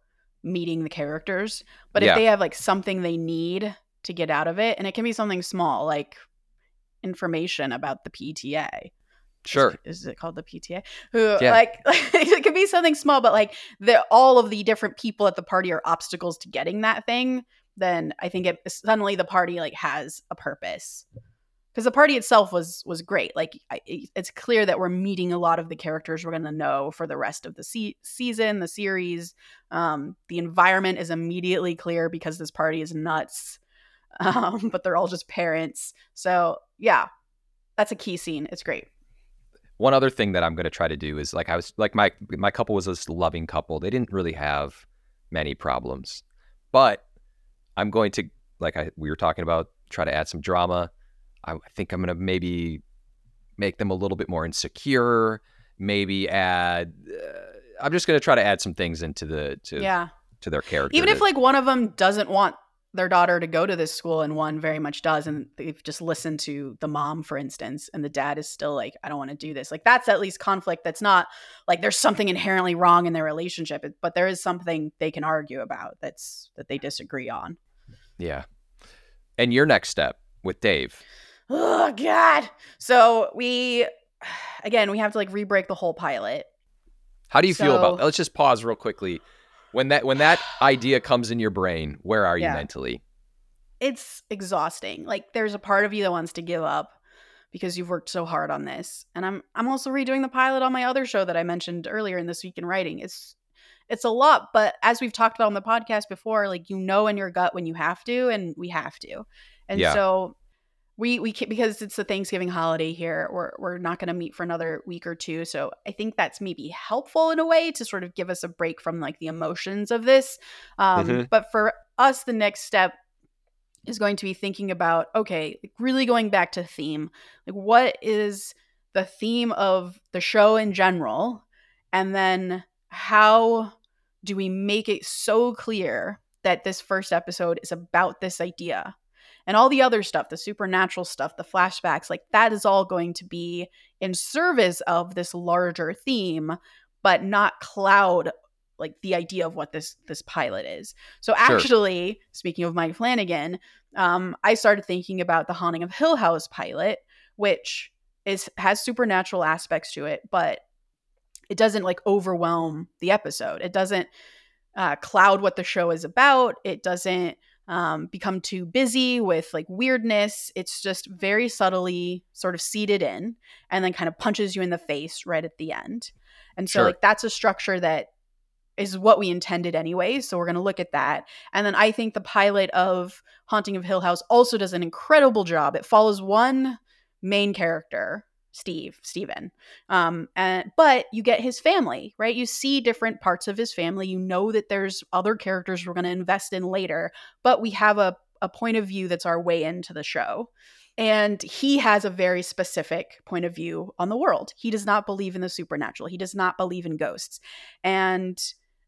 meeting 0.45 0.83
the 0.83 0.89
characters. 0.89 1.63
But 1.91 2.03
Yeah. 2.03 2.11
if 2.11 2.15
they 2.17 2.25
have 2.25 2.39
like 2.39 2.55
something 2.55 3.01
they 3.01 3.17
need 3.17 3.75
to 4.03 4.13
get 4.13 4.29
out 4.29 4.47
of 4.47 4.59
it, 4.59 4.77
and 4.77 4.87
it 4.87 4.93
can 4.93 5.03
be 5.03 5.11
something 5.13 5.41
small, 5.41 5.85
like 5.85 6.15
information 7.03 7.71
about 7.71 8.03
the 8.03 8.09
PTA. 8.09 8.91
sure, 9.45 9.75
Is, 9.85 9.99
is 10.01 10.07
it 10.07 10.17
called 10.17 10.35
the 10.35 10.43
PTA? 10.43 10.81
Who 11.11 11.37
Yeah. 11.41 11.51
like 11.51 11.79
it 11.85 12.43
could 12.43 12.53
be 12.55 12.65
something 12.67 12.95
small, 12.95 13.21
but 13.21 13.33
like 13.33 13.53
the 13.79 14.05
all 14.09 14.39
of 14.39 14.49
the 14.49 14.63
different 14.63 14.97
people 14.97 15.27
at 15.27 15.35
the 15.35 15.43
party 15.43 15.71
are 15.71 15.81
obstacles 15.85 16.37
to 16.39 16.49
getting 16.49 16.81
that 16.81 17.05
thing, 17.05 17.43
then 17.77 18.13
I 18.19 18.29
think 18.29 18.45
it 18.47 18.59
suddenly 18.67 19.15
the 19.15 19.25
party 19.25 19.59
like 19.59 19.73
has 19.73 20.21
a 20.31 20.35
purpose. 20.35 21.05
Because 21.75 21.83
the 21.83 21.91
party 21.91 22.15
itself 22.15 22.53
was 22.53 22.81
was 22.85 23.01
great. 23.01 23.35
Like 23.35 23.59
I, 23.69 23.81
it's 23.85 24.31
clear 24.31 24.65
that 24.65 24.79
we're 24.79 24.87
meeting 24.87 25.33
a 25.33 25.37
lot 25.37 25.59
of 25.59 25.67
the 25.67 25.75
characters 25.75 26.23
we're 26.23 26.31
going 26.31 26.43
to 26.43 26.51
know 26.53 26.91
for 26.91 27.05
the 27.05 27.17
rest 27.17 27.45
of 27.45 27.55
the 27.55 27.65
se- 27.65 27.97
season, 28.01 28.61
the 28.61 28.67
series. 28.69 29.35
Um, 29.71 30.15
the 30.29 30.37
environment 30.37 30.99
is 30.99 31.09
immediately 31.09 31.75
clear 31.75 32.07
because 32.07 32.37
this 32.37 32.49
party 32.49 32.81
is 32.81 32.95
nuts, 32.95 33.59
um, 34.21 34.69
but 34.69 34.83
they're 34.83 34.95
all 34.95 35.09
just 35.09 35.27
parents. 35.27 35.93
So 36.13 36.59
yeah, 36.79 37.09
that's 37.75 37.91
a 37.91 37.95
key 37.95 38.15
scene. 38.15 38.47
It's 38.53 38.63
great. 38.63 38.87
one 39.77 39.93
other 39.93 40.09
thing 40.09 40.31
that 40.31 40.43
I'm 40.43 40.55
going 40.55 40.63
to 40.63 40.69
try 40.69 40.87
to 40.87 40.95
do 40.95 41.17
is 41.17 41.33
like 41.33 41.49
I 41.49 41.57
was 41.57 41.73
like 41.75 41.93
my 41.93 42.11
my 42.29 42.51
couple 42.51 42.75
was 42.75 42.85
this 42.85 43.09
loving 43.09 43.47
couple. 43.47 43.79
They 43.81 43.89
didn't 43.89 44.13
really 44.13 44.33
have 44.33 44.85
many 45.29 45.53
problems, 45.55 46.23
but 46.71 47.05
I'm 47.75 47.89
going 47.89 48.11
to 48.13 48.23
like 48.59 48.77
I 48.77 48.91
we 48.95 49.09
were 49.09 49.17
talking 49.17 49.43
about 49.43 49.71
try 49.89 50.05
to 50.05 50.13
add 50.13 50.29
some 50.29 50.39
drama. 50.39 50.89
I 51.45 51.57
think 51.75 51.93
I'm 51.93 52.01
going 52.01 52.15
to 52.15 52.21
maybe 52.21 52.81
make 53.57 53.77
them 53.77 53.91
a 53.91 53.93
little 53.95 54.17
bit 54.17 54.29
more 54.29 54.45
insecure. 54.45 55.41
Maybe 55.77 56.29
add. 56.29 56.93
Uh, 57.09 57.39
I'm 57.81 57.91
just 57.91 58.07
going 58.07 58.19
to 58.19 58.23
try 58.23 58.35
to 58.35 58.43
add 58.43 58.61
some 58.61 58.73
things 58.73 59.01
into 59.01 59.25
the 59.25 59.59
to 59.63 59.81
yeah. 59.81 60.09
to 60.41 60.49
their 60.49 60.61
character. 60.61 60.95
Even 60.95 61.09
if 61.09 61.17
to- 61.17 61.23
like 61.23 61.37
one 61.37 61.55
of 61.55 61.65
them 61.65 61.89
doesn't 61.89 62.29
want 62.29 62.55
their 62.95 63.09
daughter 63.09 63.39
to 63.39 63.47
go 63.47 63.65
to 63.65 63.75
this 63.75 63.93
school 63.93 64.21
and 64.21 64.35
one 64.35 64.59
very 64.59 64.79
much 64.79 65.01
does 65.01 65.27
and 65.27 65.47
they've 65.57 65.83
just 65.83 66.01
listened 66.01 66.39
to 66.39 66.77
the 66.79 66.87
mom 66.87 67.23
for 67.23 67.37
instance 67.37 67.89
and 67.93 68.05
the 68.05 68.09
dad 68.09 68.37
is 68.37 68.47
still 68.47 68.73
like 68.73 68.93
I 69.03 69.09
don't 69.09 69.17
want 69.17 69.31
to 69.31 69.35
do 69.35 69.53
this. 69.53 69.69
Like 69.69 69.83
that's 69.83 70.07
at 70.07 70.21
least 70.21 70.39
conflict 70.39 70.83
that's 70.83 71.01
not 71.01 71.27
like 71.67 71.81
there's 71.81 71.97
something 71.97 72.29
inherently 72.29 72.73
wrong 72.73 73.05
in 73.05 73.13
their 73.13 73.23
relationship, 73.23 73.85
but 74.01 74.15
there 74.15 74.27
is 74.27 74.41
something 74.41 74.91
they 74.99 75.11
can 75.11 75.25
argue 75.25 75.59
about 75.59 75.97
that's 75.99 76.49
that 76.55 76.69
they 76.69 76.77
disagree 76.77 77.29
on. 77.29 77.57
yeah. 78.17 78.45
And 79.37 79.53
your 79.53 79.65
next 79.65 79.89
step 79.89 80.17
with 80.43 80.61
Dave. 80.61 81.03
Oh 81.49 81.91
god. 81.95 82.49
So 82.77 83.29
we 83.35 83.87
again, 84.63 84.89
we 84.91 84.97
have 84.99 85.11
to 85.11 85.17
like 85.17 85.31
re-break 85.31 85.67
the 85.67 85.75
whole 85.75 85.93
pilot. 85.93 86.45
How 87.27 87.41
do 87.41 87.47
you 87.47 87.53
feel 87.55 87.77
about? 87.77 87.99
So- 87.99 88.05
Let's 88.05 88.17
just 88.17 88.33
pause 88.33 88.63
real 88.63 88.75
quickly. 88.75 89.21
When 89.71 89.89
that 89.89 90.05
when 90.05 90.17
that 90.19 90.39
idea 90.61 90.99
comes 90.99 91.31
in 91.31 91.39
your 91.39 91.49
brain, 91.51 91.97
where 92.01 92.25
are 92.25 92.37
you 92.37 92.43
Yeah. 92.45 92.53
mentally? 92.53 93.01
it's 93.81 94.23
exhausting. 94.29 95.05
Like 95.05 95.33
there's 95.33 95.53
a 95.53 95.59
part 95.59 95.83
of 95.85 95.93
you 95.93 96.03
that 96.03 96.11
wants 96.11 96.33
to 96.33 96.41
give 96.41 96.63
up 96.63 96.91
because 97.51 97.77
you've 97.77 97.89
worked 97.89 98.09
so 98.09 98.25
hard 98.25 98.49
on 98.49 98.63
this. 98.63 99.05
And 99.13 99.25
I'm 99.25 99.43
I'm 99.53 99.67
also 99.67 99.91
redoing 99.91 100.21
the 100.21 100.29
pilot 100.29 100.63
on 100.63 100.71
my 100.71 100.85
other 100.85 101.05
show 101.05 101.25
that 101.25 101.35
I 101.35 101.43
mentioned 101.43 101.85
earlier 101.89 102.17
in 102.17 102.25
this 102.25 102.41
week 102.43 102.57
in 102.57 102.65
writing. 102.65 102.99
It's 102.99 103.35
it's 103.89 104.05
a 104.05 104.09
lot, 104.09 104.47
but 104.53 104.75
as 104.81 105.01
we've 105.01 105.11
talked 105.13 105.37
about 105.37 105.47
on 105.47 105.53
the 105.53 105.61
podcast 105.61 106.03
before, 106.09 106.47
like 106.47 106.69
you 106.69 106.79
know 106.79 107.07
in 107.07 107.17
your 107.17 107.29
gut 107.29 107.53
when 107.53 107.65
you 107.65 107.73
have 107.73 108.01
to 108.05 108.29
and 108.29 108.55
we 108.57 108.69
have 108.69 108.97
to. 108.99 109.23
And 109.67 109.79
Yeah. 109.79 109.93
so 109.93 110.37
we 110.97 111.19
we 111.19 111.31
can 111.31 111.49
because 111.49 111.81
it's 111.81 111.97
the 111.97 112.03
Thanksgiving 112.03 112.47
holiday 112.47 112.93
here. 112.93 113.29
We're 113.31 113.51
we're 113.59 113.77
not 113.77 113.99
going 113.99 114.07
to 114.07 114.13
meet 114.13 114.33
for 114.33 114.43
another 114.43 114.81
week 114.85 115.05
or 115.05 115.15
two. 115.15 115.43
So 115.45 115.71
I 115.85 115.91
think 115.91 116.15
that's 116.15 116.39
maybe 116.39 116.69
helpful 116.69 117.31
in 117.31 117.39
a 117.39 117.45
way 117.45 117.71
to 117.73 117.83
sort 117.85 118.03
of 118.03 118.15
give 118.15 118.29
us 118.29 118.43
a 118.43 118.47
break 118.47 118.79
from 118.79 118.99
like 118.99 119.19
the 119.19 119.27
emotions 119.27 119.91
of 119.91 120.05
this. 120.05 120.37
Um, 120.77 121.07
Mhm. 121.07 121.29
But 121.29 121.51
for 121.51 121.73
us, 121.97 122.23
the 122.23 122.33
next 122.33 122.61
step 122.61 122.93
is 123.85 123.99
going 123.99 124.15
to 124.15 124.25
be 124.25 124.33
thinking 124.33 124.71
about 124.71 125.07
okay, 125.15 125.59
like 125.61 125.73
really 125.79 126.05
going 126.05 126.29
back 126.29 126.53
to 126.53 126.63
theme. 126.63 127.09
Like 127.45 127.55
what 127.55 127.97
is 128.01 128.55
the 128.93 129.03
theme 129.05 129.51
of 129.51 129.99
the 130.13 130.21
show 130.21 130.55
in 130.55 130.71
general, 130.71 131.43
and 131.91 132.15
then 132.15 132.63
how 132.87 133.73
do 134.23 134.35
we 134.37 134.47
make 134.47 134.87
it 134.87 135.05
so 135.05 135.53
clear 135.53 136.19
that 136.43 136.63
this 136.63 136.79
first 136.79 137.11
episode 137.11 137.59
is 137.61 137.71
about 137.73 138.21
this 138.21 138.39
idea? 138.39 138.95
And 139.47 139.55
all 139.55 139.69
the 139.69 139.81
other 139.81 140.03
stuff, 140.03 140.29
the 140.29 140.37
supernatural 140.37 141.05
stuff, 141.05 141.37
the 141.37 141.43
flashbacks, 141.43 142.09
like 142.09 142.23
that 142.31 142.53
is 142.53 142.65
all 142.65 142.85
going 142.85 143.13
to 143.13 143.25
be 143.25 143.67
in 144.01 144.13
service 144.13 144.81
of 144.81 145.15
this 145.15 145.33
larger 145.33 145.93
theme, 145.93 146.57
but 147.03 147.23
not 147.23 147.59
cloud 147.59 148.31
like 148.77 148.95
the 149.01 149.15
idea 149.15 149.45
of 149.47 149.55
what 149.55 149.71
this 149.71 149.95
this 150.07 150.21
pilot 150.21 150.65
is. 150.65 150.95
So 151.21 151.33
Sure. 151.33 151.55
actually, 151.55 152.19
speaking 152.31 152.65
of 152.65 152.75
Mike 152.75 152.95
Flanagan, 152.95 153.59
um, 153.95 154.35
I 154.43 154.55
started 154.55 154.85
thinking 154.85 155.21
about 155.21 155.47
the 155.47 155.53
Haunting 155.53 155.83
of 155.83 155.93
Hill 155.93 156.17
House 156.17 156.47
pilot, 156.47 156.99
which 157.37 157.91
is 158.25 158.49
has 158.57 158.83
supernatural 158.83 159.43
aspects 159.43 159.93
to 159.93 160.05
it, 160.05 160.21
but 160.29 160.59
it 161.47 161.57
doesn't 161.57 161.83
like 161.83 161.99
overwhelm 162.05 162.87
the 162.99 163.11
episode. 163.11 163.61
It 163.61 163.71
doesn't 163.71 164.07
uh, 164.75 164.95
cloud 164.97 165.41
what 165.41 165.55
the 165.55 165.63
show 165.63 165.91
is 165.91 166.03
about. 166.03 166.55
It 166.65 166.83
doesn't 166.83 167.37
um, 167.67 168.07
become 168.07 168.41
too 168.41 168.65
busy 168.65 169.19
with 169.19 169.49
like 169.53 169.65
weirdness. 169.67 170.51
It's 170.55 170.81
just 170.81 171.07
very 171.07 171.49
subtly 171.49 172.23
sort 172.33 172.55
of 172.55 172.61
seeded 172.61 173.01
in 173.01 173.35
and 173.69 173.83
then 173.83 173.93
kind 173.93 174.07
of 174.07 174.17
punches 174.17 174.55
you 174.55 174.61
in 174.61 174.69
the 174.69 174.77
face 174.77 175.25
right 175.25 175.43
at 175.43 175.57
the 175.57 175.71
end. 175.71 176.11
And 176.57 176.69
so, 176.69 176.79
Sure. 176.79 176.85
like, 176.85 177.01
that's 177.01 177.23
a 177.23 177.29
structure 177.29 177.79
that 177.79 178.07
is 178.77 178.97
what 178.97 179.17
we 179.19 179.29
intended 179.29 179.75
anyway. 179.75 180.19
So, 180.21 180.37
we're 180.37 180.45
going 180.45 180.55
to 180.55 180.61
look 180.61 180.79
at 180.79 180.91
that. 180.91 181.25
And 181.53 181.65
then 181.65 181.75
I 181.75 181.91
think 181.91 182.13
the 182.13 182.21
pilot 182.21 182.69
of 182.71 183.21
Haunting 183.45 183.75
of 183.77 183.83
Hill 183.83 184.01
House 184.01 184.21
also 184.29 184.57
does 184.57 184.73
an 184.73 184.83
incredible 184.83 185.43
job. 185.43 185.75
It 185.75 185.85
follows 185.85 186.21
one 186.21 186.77
main 187.21 187.53
character. 187.53 188.25
Steve, 188.55 188.99
Steven. 189.03 189.51
Um, 189.89 190.29
and 190.35 190.71
but 190.77 191.07
you 191.11 191.21
get 191.21 191.41
his 191.41 191.59
family, 191.59 192.15
right? 192.17 192.33
You 192.33 192.45
see 192.45 192.79
different 192.79 193.19
parts 193.19 193.49
of 193.49 193.57
his 193.57 193.73
family. 193.73 194.07
You 194.07 194.17
know 194.17 194.53
that 194.53 194.69
there's 194.69 195.03
other 195.11 195.35
characters 195.35 195.85
we're 195.85 195.93
going 195.93 196.05
to 196.05 196.09
invest 196.09 196.53
in 196.53 196.63
later, 196.63 197.11
but 197.43 197.61
we 197.61 197.71
have 197.71 197.97
a, 197.97 198.15
a 198.41 198.47
point 198.47 198.77
of 198.77 198.87
view 198.87 199.09
that's 199.09 199.25
our 199.25 199.41
way 199.41 199.63
into 199.63 199.91
the 199.91 200.03
show. 200.03 200.49
And 200.97 201.41
he 201.41 201.79
has 201.79 202.05
a 202.05 202.09
very 202.09 202.41
specific 202.41 203.21
point 203.25 203.43
of 203.43 203.53
view 203.53 203.93
on 203.99 204.07
the 204.07 204.15
world. 204.15 204.53
He 204.55 204.71
does 204.71 204.85
not 204.85 205.05
believe 205.05 205.35
in 205.35 205.41
the 205.41 205.49
supernatural. 205.49 206.07
He 206.07 206.17
does 206.17 206.33
not 206.33 206.55
believe 206.55 206.85
in 206.85 206.95
ghosts. 206.95 207.41
And 207.83 208.41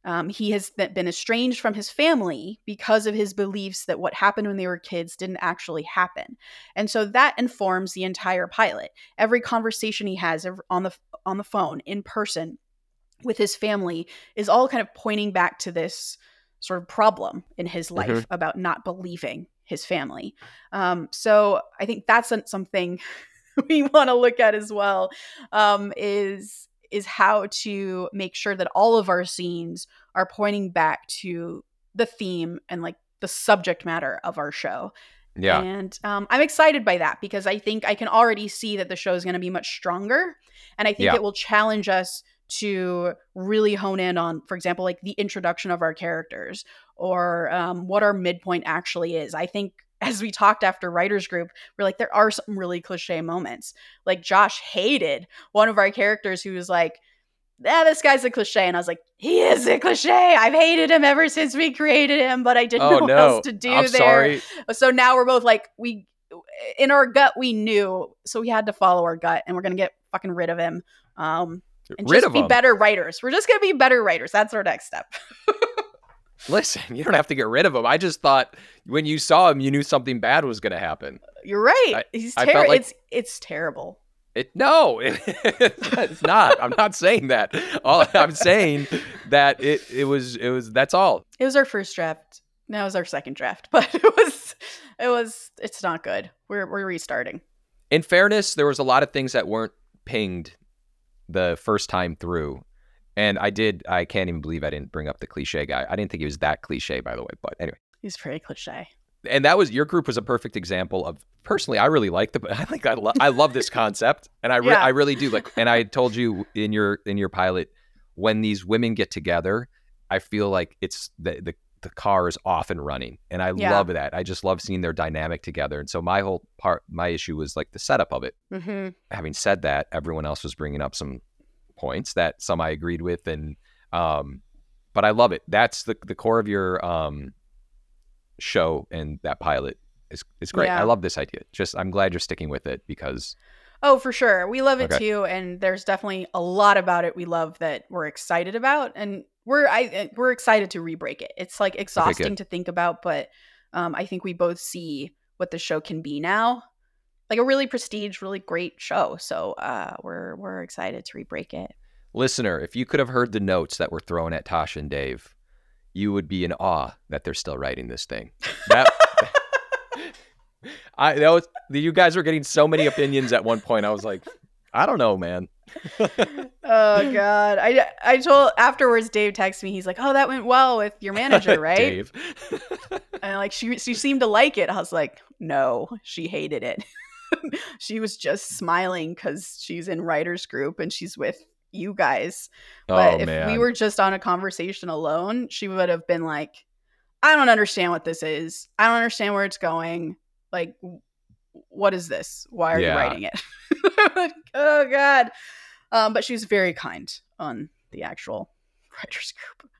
um, 0.07 0.29
he 0.29 0.51
has 0.51 0.69
been 0.71 1.07
estranged 1.07 1.59
from 1.59 1.73
his 1.73 1.89
family 1.89 2.61
because 2.65 3.05
of 3.05 3.13
his 3.13 3.33
beliefs 3.33 3.83
that 3.85 3.99
what 3.99 4.13
happened 4.13 4.47
when 4.47 4.55
they 4.55 4.65
were 4.65 4.79
kids 4.79 5.17
didn't 5.17 5.37
actually 5.41 5.83
happen. 5.83 6.37
And 6.77 6.89
so 6.89 7.03
that 7.07 7.35
informs 7.37 7.91
the 7.91 8.05
entire 8.05 8.47
pilot. 8.47 8.91
Every 9.17 9.41
conversation 9.41 10.07
he 10.07 10.15
has 10.15 10.47
on 10.69 10.83
the 10.83 10.95
on 11.25 11.37
the 11.37 11.43
phone, 11.43 11.81
in 11.81 12.03
person, 12.03 12.57
with 13.25 13.37
his 13.37 13.53
family 13.53 14.07
is 14.37 14.47
all 14.47 14.69
kind 14.69 14.81
of 14.81 14.93
pointing 14.93 15.33
back 15.33 15.59
to 15.59 15.73
this 15.73 16.17
sort 16.61 16.81
of 16.81 16.87
problem 16.87 17.43
in 17.57 17.67
his 17.67 17.91
life 17.91 18.09
Mhm. 18.09 18.25
about 18.31 18.57
not 18.57 18.85
believing 18.85 19.47
his 19.65 19.85
family. 19.85 20.35
Um, 20.71 21.09
so 21.11 21.59
I 21.81 21.85
think 21.85 22.05
that's 22.07 22.31
something 22.45 22.99
we 23.69 23.83
want 23.83 24.07
to 24.07 24.13
look 24.13 24.39
at 24.39 24.55
as 24.55 24.71
well. 24.71 25.09
Um, 25.51 25.91
is 25.97 26.66
is 26.91 27.05
how 27.05 27.47
to 27.49 28.09
make 28.13 28.35
sure 28.35 28.55
that 28.55 28.67
all 28.75 28.97
of 28.97 29.09
our 29.09 29.25
scenes 29.25 29.87
are 30.15 30.27
pointing 30.27 30.71
back 30.71 31.07
to 31.07 31.63
the 31.95 32.05
theme 32.05 32.59
and 32.69 32.81
like 32.81 32.95
the 33.19 33.27
subject 33.27 33.85
matter 33.85 34.19
of 34.23 34.37
our 34.37 34.51
show. 34.51 34.93
Yeah. 35.35 35.61
And 35.61 35.97
um, 36.03 36.27
I'm 36.29 36.41
excited 36.41 36.83
by 36.83 36.97
that 36.97 37.21
because 37.21 37.45
I 37.45 37.59
think 37.59 37.85
I 37.85 37.95
can 37.95 38.07
already 38.07 38.47
see 38.47 38.77
that 38.77 38.89
the 38.89 38.95
show 38.95 39.13
is 39.13 39.23
going 39.23 39.33
to 39.35 39.39
be 39.39 39.49
much 39.49 39.75
stronger. 39.75 40.35
And 40.77 40.87
I 40.87 40.93
think 40.93 41.05
Yeah. 41.05 41.15
it 41.15 41.21
will 41.21 41.33
challenge 41.33 41.89
us 41.89 42.23
to 42.59 43.13
really 43.35 43.75
hone 43.75 43.99
in 43.99 44.17
on, 44.17 44.41
for 44.47 44.55
example, 44.55 44.85
like 44.85 44.99
the 45.01 45.11
introduction 45.11 45.69
of 45.69 45.81
our 45.81 45.93
characters 45.93 46.65
or 46.95 47.51
um, 47.51 47.87
what 47.87 48.03
our 48.03 48.13
midpoint 48.13 48.63
actually 48.65 49.15
is. 49.15 49.33
I 49.33 49.45
think 49.45 49.73
as 50.01 50.21
we 50.21 50.31
talked 50.31 50.63
after 50.63 50.89
writers 50.91 51.27
group 51.27 51.49
we're 51.77 51.83
like 51.83 51.97
there 51.97 52.13
are 52.13 52.29
some 52.31 52.57
really 52.57 52.81
cliche 52.81 53.21
moments 53.21 53.73
like 54.05 54.21
josh 54.21 54.59
hated 54.61 55.27
one 55.51 55.69
of 55.69 55.77
our 55.77 55.91
characters 55.91 56.41
who 56.41 56.53
was 56.53 56.69
like 56.69 56.99
yeah, 57.59 57.83
this 57.85 58.03
guy's 58.03 58.23
a 58.23 58.29
cliche. 58.29 58.67
And 58.67 58.77
I 58.77 58.79
was 58.79 58.87
like, 58.87 58.99
he 59.15 59.39
is 59.39 59.65
a 59.67 59.79
cliche. 59.79 60.11
I've 60.11 60.53
hated 60.53 60.91
him 60.91 61.03
ever 61.03 61.27
since 61.27 61.55
we 61.55 61.71
created 61.73 62.19
him, 62.19 62.43
but 62.43 62.55
I 62.55 62.67
didn't 62.67 62.83
Oh 62.85 62.89
know 62.91 62.99
what 62.99 63.07
no. 63.07 63.17
else 63.17 63.43
to 63.45 63.51
do 63.51 63.71
I'm 63.71 63.87
there. 63.87 63.97
sorry. 63.97 64.41
So 64.73 64.91
now 64.91 65.15
we're 65.15 65.25
both 65.25 65.43
like, 65.43 65.67
we, 65.75 66.05
in 66.77 66.91
our 66.91 67.07
gut, 67.07 67.33
we 67.35 67.53
knew. 67.53 68.15
So 68.27 68.41
we 68.41 68.49
had 68.49 68.67
to 68.67 68.73
follow 68.73 69.03
our 69.05 69.15
gut 69.15 69.41
and 69.47 69.55
we're 69.55 69.63
going 69.63 69.71
to 69.71 69.75
get 69.75 69.93
fucking 70.11 70.29
rid 70.33 70.51
of 70.51 70.59
him. 70.59 70.83
Um, 71.17 71.63
and 71.97 72.07
Rid 72.07 72.21
just 72.21 72.33
be 72.33 72.41
him. 72.41 72.47
better 72.47 72.75
writers. 72.75 73.21
We're 73.23 73.31
just 73.31 73.47
going 73.47 73.59
to 73.59 73.65
be 73.65 73.73
better 73.73 74.03
writers. 74.03 74.31
That's 74.31 74.53
our 74.53 74.61
next 74.61 74.85
step. 74.85 75.07
Listen, 76.49 76.95
you 76.95 77.03
don't 77.03 77.13
have 77.13 77.27
to 77.27 77.35
get 77.35 77.47
rid 77.47 77.65
of 77.65 77.75
him. 77.75 77.85
I 77.85 77.97
just 77.97 78.21
thought 78.21 78.55
when 78.85 79.05
you 79.05 79.17
saw 79.19 79.49
him, 79.49 79.59
you 79.59 79.71
knew 79.71 79.83
something 79.83 80.19
bad 80.19 80.45
was 80.45 80.59
going 80.59 80.71
to 80.71 80.79
happen. 80.79 81.19
You're 81.43 81.61
right. 81.61 81.93
I- 81.97 82.03
He's 82.11 82.35
terrible. 82.35 82.69
like- 82.69 82.81
it's, 82.81 82.93
it's 83.11 83.39
terrible. 83.39 83.99
It 84.35 84.55
no, 84.55 84.99
it, 85.03 85.19
it's 85.25 86.21
not. 86.21 86.61
I'm 86.61 86.73
not 86.77 86.93
saying 86.93 87.29
that. 87.29 87.55
All 87.83 88.05
I'm 88.13 88.31
saying 88.31 88.85
that 89.29 89.63
it 89.63 89.81
it 89.91 90.03
was 90.03 90.35
it 90.35 90.49
was 90.49 90.71
that's 90.71 90.93
all. 90.93 91.25
It 91.39 91.45
was 91.45 91.55
our 91.55 91.65
first 91.65 91.95
draft. 91.95 92.43
That 92.69 92.83
was 92.83 92.95
our 92.95 93.03
second 93.05 93.35
draft, 93.35 93.69
but 93.71 93.89
it 93.95 94.03
was, 94.03 94.55
it 94.99 95.07
was, 95.07 95.49
it's 95.59 95.81
not 95.81 96.03
good. 96.03 96.29
We're, 96.49 96.69
we're 96.69 96.85
restarting. 96.85 97.41
In 97.89 98.01
fairness, 98.03 98.53
there 98.55 98.67
was 98.67 98.77
a 98.77 98.83
lot 98.83 99.01
of 99.03 99.11
things 99.11 99.31
that 99.31 99.47
weren't 99.47 99.71
pinged 100.05 100.51
the 101.29 101.57
first 101.59 101.89
time 101.89 102.15
through. 102.15 102.63
And 103.17 103.37
I 103.39 103.49
did 103.49 103.83
I 103.89 104.05
can't 104.05 104.29
even 104.29 104.39
believe 104.41 104.63
I 104.63 104.69
didn't 104.69 104.91
bring 104.93 105.09
up 105.09 105.19
the 105.19 105.27
cliche 105.27 105.65
guy. 105.65 105.85
I 105.89 105.95
didn't 105.97 106.11
think 106.11 106.21
he 106.21 106.25
was 106.25 106.37
that 106.37 106.61
cliche 106.61 107.01
by 107.01 107.15
the 107.17 107.23
way, 107.23 107.33
but 107.41 107.55
anyway. 107.59 107.77
He's 108.01 108.15
pretty 108.15 108.39
cliche. 108.39 108.87
and 109.29 109.43
that 109.43 109.57
was 109.57 109.71
your 109.71 109.83
group 109.85 110.07
was 110.07 110.15
a 110.17 110.21
perfect 110.21 110.55
example 110.55 111.05
of 111.05 111.17
personally 111.43 111.79
i 111.79 111.85
really 111.87 112.09
like 112.19 112.31
the 112.33 112.39
i 112.51 112.63
think 112.65 112.85
i, 112.85 112.93
lo- 112.93 113.11
I 113.19 113.29
love 113.29 113.53
this 113.53 113.69
concept 113.69 114.29
and 114.43 114.53
i 114.53 114.57
re- 114.57 114.67
Yeah. 114.67 114.83
i 114.83 114.89
really 114.89 115.15
do 115.15 115.29
like 115.31 115.51
and 115.57 115.67
i 115.67 115.81
told 115.83 116.15
you 116.15 116.45
in 116.53 116.71
your 116.71 116.99
in 117.05 117.17
your 117.17 117.29
pilot 117.29 117.71
when 118.15 118.41
these 118.41 118.63
women 118.65 118.93
get 118.93 119.09
together 119.11 119.67
i 120.11 120.19
feel 120.19 120.49
like 120.49 120.77
it's 120.81 121.09
the 121.17 121.39
the, 121.41 121.55
the 121.81 121.89
car 121.89 122.27
is 122.27 122.37
off 122.45 122.69
and 122.69 122.85
running 122.85 123.17
and 123.31 123.41
i 123.41 123.51
Yeah. 123.55 123.71
love 123.71 123.87
that 123.87 124.13
i 124.13 124.21
just 124.23 124.43
love 124.43 124.61
seeing 124.61 124.81
their 124.81 124.93
dynamic 124.93 125.41
together 125.41 125.79
and 125.79 125.89
so 125.89 126.01
my 126.01 126.21
whole 126.21 126.43
part 126.59 126.83
my 126.89 127.07
issue 127.07 127.35
was 127.35 127.55
like 127.55 127.71
the 127.71 127.79
setup 127.79 128.13
of 128.13 128.23
it 128.23 128.35
Mm-hmm. 128.53 128.89
having 129.11 129.33
said 129.33 129.63
that 129.63 129.87
everyone 129.91 130.25
else 130.27 130.43
was 130.43 130.53
bringing 130.53 130.81
up 130.81 130.93
some 130.95 131.21
points 131.77 132.13
that 132.13 132.41
some 132.41 132.59
i 132.61 132.69
agreed 132.69 133.01
with 133.01 133.27
and 133.27 133.55
um 133.93 134.41
but 134.93 135.05
i 135.05 135.11
love 135.11 135.31
it 135.31 135.41
that's 135.47 135.83
the 135.83 135.95
the 136.05 136.15
core 136.15 136.39
of 136.39 136.47
your 136.47 136.83
um 136.85 137.33
show 138.39 138.87
and 138.91 139.19
that 139.23 139.39
pilot 139.39 139.77
is 140.11 140.23
is 140.41 140.51
great 140.51 140.67
Yeah. 140.67 140.79
i 140.79 140.83
love 140.83 141.01
this 141.01 141.17
idea 141.17 141.41
just 141.51 141.75
i'm 141.77 141.91
glad 141.91 142.13
you're 142.13 142.19
sticking 142.19 142.49
with 142.49 142.67
it 142.67 142.81
because 142.87 143.35
Oh, 143.83 143.99
for 143.99 144.11
sure. 144.11 144.47
We 144.49 144.63
love 144.63 144.81
it 144.81 144.91
Okay. 144.91 144.97
too, 144.97 145.23
and 145.25 145.61
there's 145.61 145.83
definitely 145.83 146.25
a 146.33 146.41
lot 146.41 146.77
about 146.77 147.05
it 147.05 147.15
we 147.15 147.25
love 147.25 147.59
that 147.59 147.83
we're 147.91 148.07
excited 148.07 148.55
about, 148.55 148.93
and 148.95 149.23
we're 149.45 149.67
I 149.67 149.83
uh, 149.85 150.07
we're 150.15 150.31
excited 150.31 150.71
to 150.71 150.81
re-break 150.81 151.21
it. 151.21 151.31
It's 151.37 151.59
like 151.59 151.75
exhausting 151.75 152.37
to 152.37 152.43
think 152.43 152.69
about, 152.69 153.03
but 153.03 153.29
um, 153.73 153.93
I 153.93 154.07
think 154.07 154.23
we 154.23 154.33
both 154.33 154.57
see 154.57 155.13
what 155.37 155.51
the 155.51 155.59
show 155.59 155.79
can 155.79 156.01
be 156.01 156.19
now, 156.19 156.63
like 157.29 157.39
a 157.39 157.43
really 157.43 157.67
prestige, 157.67 158.21
really 158.21 158.39
great 158.39 158.75
show. 158.77 159.17
So 159.19 159.53
uh, 159.53 159.95
we're 160.03 160.35
we're 160.35 160.63
excited 160.63 161.05
to 161.05 161.11
re-break 161.17 161.53
it. 161.53 161.73
listener 162.13 162.59
if 162.59 162.75
you 162.75 162.85
could 162.85 162.99
have 162.99 163.09
heard 163.09 163.31
the 163.31 163.39
notes 163.39 163.77
that 163.77 163.91
were 163.91 163.99
thrown 163.99 164.33
at 164.33 164.45
tasha 164.45 164.77
and 164.77 164.89
dave 164.89 165.35
you 165.93 166.11
would 166.13 166.27
be 166.27 166.43
in 166.43 166.53
awe 166.53 166.95
that 167.09 167.23
they're 167.23 167.33
still 167.33 167.57
writing 167.57 167.87
this 167.89 168.05
thing 168.05 168.31
that 168.69 168.87
i 170.97 171.13
that 171.13 171.29
was 171.29 171.47
you 171.71 171.91
guys 171.91 172.15
were 172.15 172.23
getting 172.23 172.43
so 172.43 172.67
many 172.67 172.85
opinions 172.87 173.33
at 173.33 173.43
one 173.43 173.59
point 173.61 173.85
i 173.85 173.91
was 173.91 174.03
like 174.03 174.23
i 174.73 174.85
don't 174.85 174.97
know 174.97 175.17
man 175.17 175.47
oh 175.99 177.11
God, 177.13 177.57
I 177.59 177.85
I 178.01 178.17
told 178.17 178.51
afterwards. 178.57 179.09
Dave 179.09 179.33
texted 179.33 179.63
me. 179.63 179.71
He's 179.73 179.85
like, 179.85 179.97
"Oh, 179.99 180.13
that 180.13 180.29
went 180.29 180.45
well 180.45 180.77
with 180.77 180.93
your 181.01 181.11
manager, 181.13 181.59
right?" 181.69 181.77
dave 181.77 182.11
And 183.21 183.35
like 183.37 183.51
she 183.51 183.77
she 183.77 183.93
seemed 183.93 184.21
to 184.21 184.27
like 184.27 184.57
it. 184.57 184.69
I 184.69 184.77
was 184.77 184.93
like, 184.93 185.19
no, 185.41 185.89
she 186.03 186.27
hated 186.29 186.63
it. 186.63 186.85
she 187.79 187.99
was 187.99 188.17
just 188.17 188.57
smiling 188.57 189.13
because 189.13 189.59
she's 189.61 189.87
in 189.87 190.01
writers 190.01 190.45
group 190.45 190.79
and 190.79 190.91
she's 190.91 191.17
with 191.17 191.37
you 191.71 191.93
guys. 191.93 192.49
But 192.87 193.13
oh 193.15 193.17
if 193.19 193.25
man 193.25 193.47
we 193.51 193.57
were 193.57 193.71
just 193.71 193.99
on 193.99 194.13
a 194.13 194.19
conversation 194.19 194.89
alone, 194.89 195.47
she 195.49 195.67
would 195.67 195.89
have 195.89 196.07
been 196.07 196.23
like, 196.23 196.55
I 197.23 197.35
don't 197.35 197.49
understand 197.49 197.91
what 197.91 198.05
this 198.05 198.23
is. 198.23 198.67
I 198.79 198.87
don't 198.87 198.97
understand 198.97 199.33
where 199.33 199.45
it's 199.45 199.57
going. 199.57 200.15
Like, 200.51 200.75
what 201.69 201.93
is 201.93 202.07
this? 202.07 202.47
Why 202.49 202.73
are 202.73 202.79
Yeah. 202.79 202.91
you 202.93 202.97
writing 202.97 203.23
it? 203.23 203.41
Like, 204.15 204.33
oh 204.53 204.87
God. 204.89 205.29
Um, 205.91 206.13
but 206.13 206.23
she's 206.23 206.45
very 206.45 206.73
kind 206.73 207.11
on 207.39 207.69
the 207.91 208.03
actual 208.03 208.49
writers 208.97 209.33
group. 209.33 209.71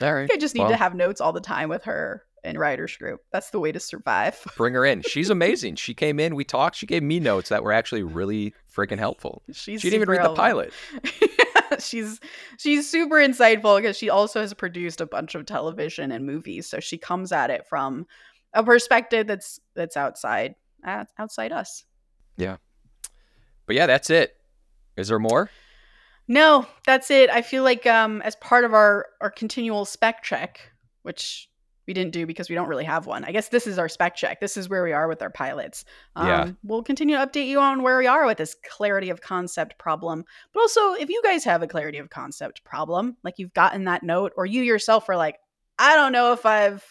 all 0.00 0.14
right 0.14 0.30
I 0.32 0.36
just 0.36 0.54
need 0.54 0.62
Well. 0.62 0.70
to 0.70 0.76
have 0.76 0.94
notes 0.94 1.20
all 1.20 1.32
the 1.32 1.40
time 1.40 1.68
with 1.68 1.84
her 1.84 2.24
in 2.44 2.58
writers 2.58 2.96
group. 2.96 3.20
That's 3.32 3.50
the 3.50 3.60
way 3.60 3.72
to 3.72 3.80
survive. 3.80 4.40
bring 4.56 4.74
her 4.74 4.84
in. 4.84 5.02
She's 5.02 5.30
amazing. 5.30 5.76
She 5.76 5.94
came 5.94 6.20
in, 6.20 6.34
we 6.34 6.44
talked, 6.44 6.76
she 6.76 6.86
gave 6.86 7.02
me 7.02 7.20
notes 7.20 7.48
that 7.48 7.62
were 7.62 7.72
actually 7.72 8.02
really 8.02 8.54
freaking 8.74 8.98
helpful. 8.98 9.42
She's 9.52 9.80
She 9.80 9.90
didn't 9.90 10.02
even 10.02 10.10
read 10.10 10.24
the 10.24 10.34
pilot. 10.34 10.72
she's 11.78 12.20
she's 12.58 12.90
super 12.90 13.16
insightful 13.16 13.76
because 13.76 13.96
she 13.96 14.10
also 14.10 14.40
has 14.40 14.52
produced 14.54 15.00
a 15.00 15.06
bunch 15.06 15.34
of 15.34 15.46
television 15.46 16.12
and 16.12 16.26
movies, 16.26 16.68
so 16.68 16.80
she 16.80 16.98
comes 16.98 17.32
at 17.32 17.50
it 17.50 17.66
from 17.66 18.06
a 18.52 18.64
perspective 18.64 19.26
that's 19.26 19.60
that's 19.74 19.96
outside 19.96 20.54
uh, 20.86 21.04
outside 21.18 21.52
us. 21.52 21.84
Yeah. 22.36 22.56
But 23.66 23.76
yeah, 23.76 23.86
that's 23.86 24.10
it. 24.10 24.36
Is 24.96 25.08
there 25.08 25.18
more? 25.18 25.50
No, 26.26 26.66
that's 26.86 27.10
it. 27.10 27.30
I 27.30 27.42
feel 27.42 27.62
like 27.62 27.86
um 27.86 28.22
as 28.22 28.36
part 28.36 28.64
of 28.64 28.74
our 28.74 29.06
our 29.20 29.30
continual 29.30 29.84
spec 29.84 30.22
check, 30.22 30.72
which 31.02 31.48
we 31.90 31.94
didn't 31.94 32.12
do 32.12 32.24
because 32.24 32.48
we 32.48 32.54
don't 32.54 32.68
really 32.68 32.84
have 32.84 33.06
one. 33.06 33.24
I 33.24 33.32
guess 33.32 33.48
this 33.48 33.66
is 33.66 33.76
our 33.76 33.88
spec 33.88 34.14
check. 34.14 34.38
This 34.38 34.56
is 34.56 34.68
where 34.68 34.84
we 34.84 34.92
are 34.92 35.08
with 35.08 35.22
our 35.22 35.28
pilots. 35.30 35.84
Um, 36.14 36.26
Yeah. 36.28 36.50
We'll 36.62 36.84
continue 36.84 37.16
to 37.16 37.26
update 37.26 37.48
you 37.48 37.58
on 37.58 37.82
where 37.82 37.98
we 37.98 38.06
are 38.06 38.26
with 38.26 38.38
this 38.38 38.54
clarity 38.70 39.10
of 39.10 39.20
concept 39.20 39.76
problem. 39.76 40.24
But 40.54 40.60
also, 40.60 40.92
if 40.92 41.08
you 41.08 41.20
guys 41.24 41.42
have 41.42 41.64
a 41.64 41.66
clarity 41.66 41.98
of 41.98 42.08
concept 42.08 42.62
problem, 42.62 43.16
like 43.24 43.34
you've 43.38 43.52
gotten 43.54 43.84
that 43.86 44.04
note, 44.04 44.32
or 44.36 44.46
you 44.46 44.62
yourself 44.62 45.08
are 45.08 45.16
like, 45.16 45.34
I 45.80 45.96
don't 45.96 46.12
know 46.12 46.32
if 46.32 46.46
I've 46.46 46.84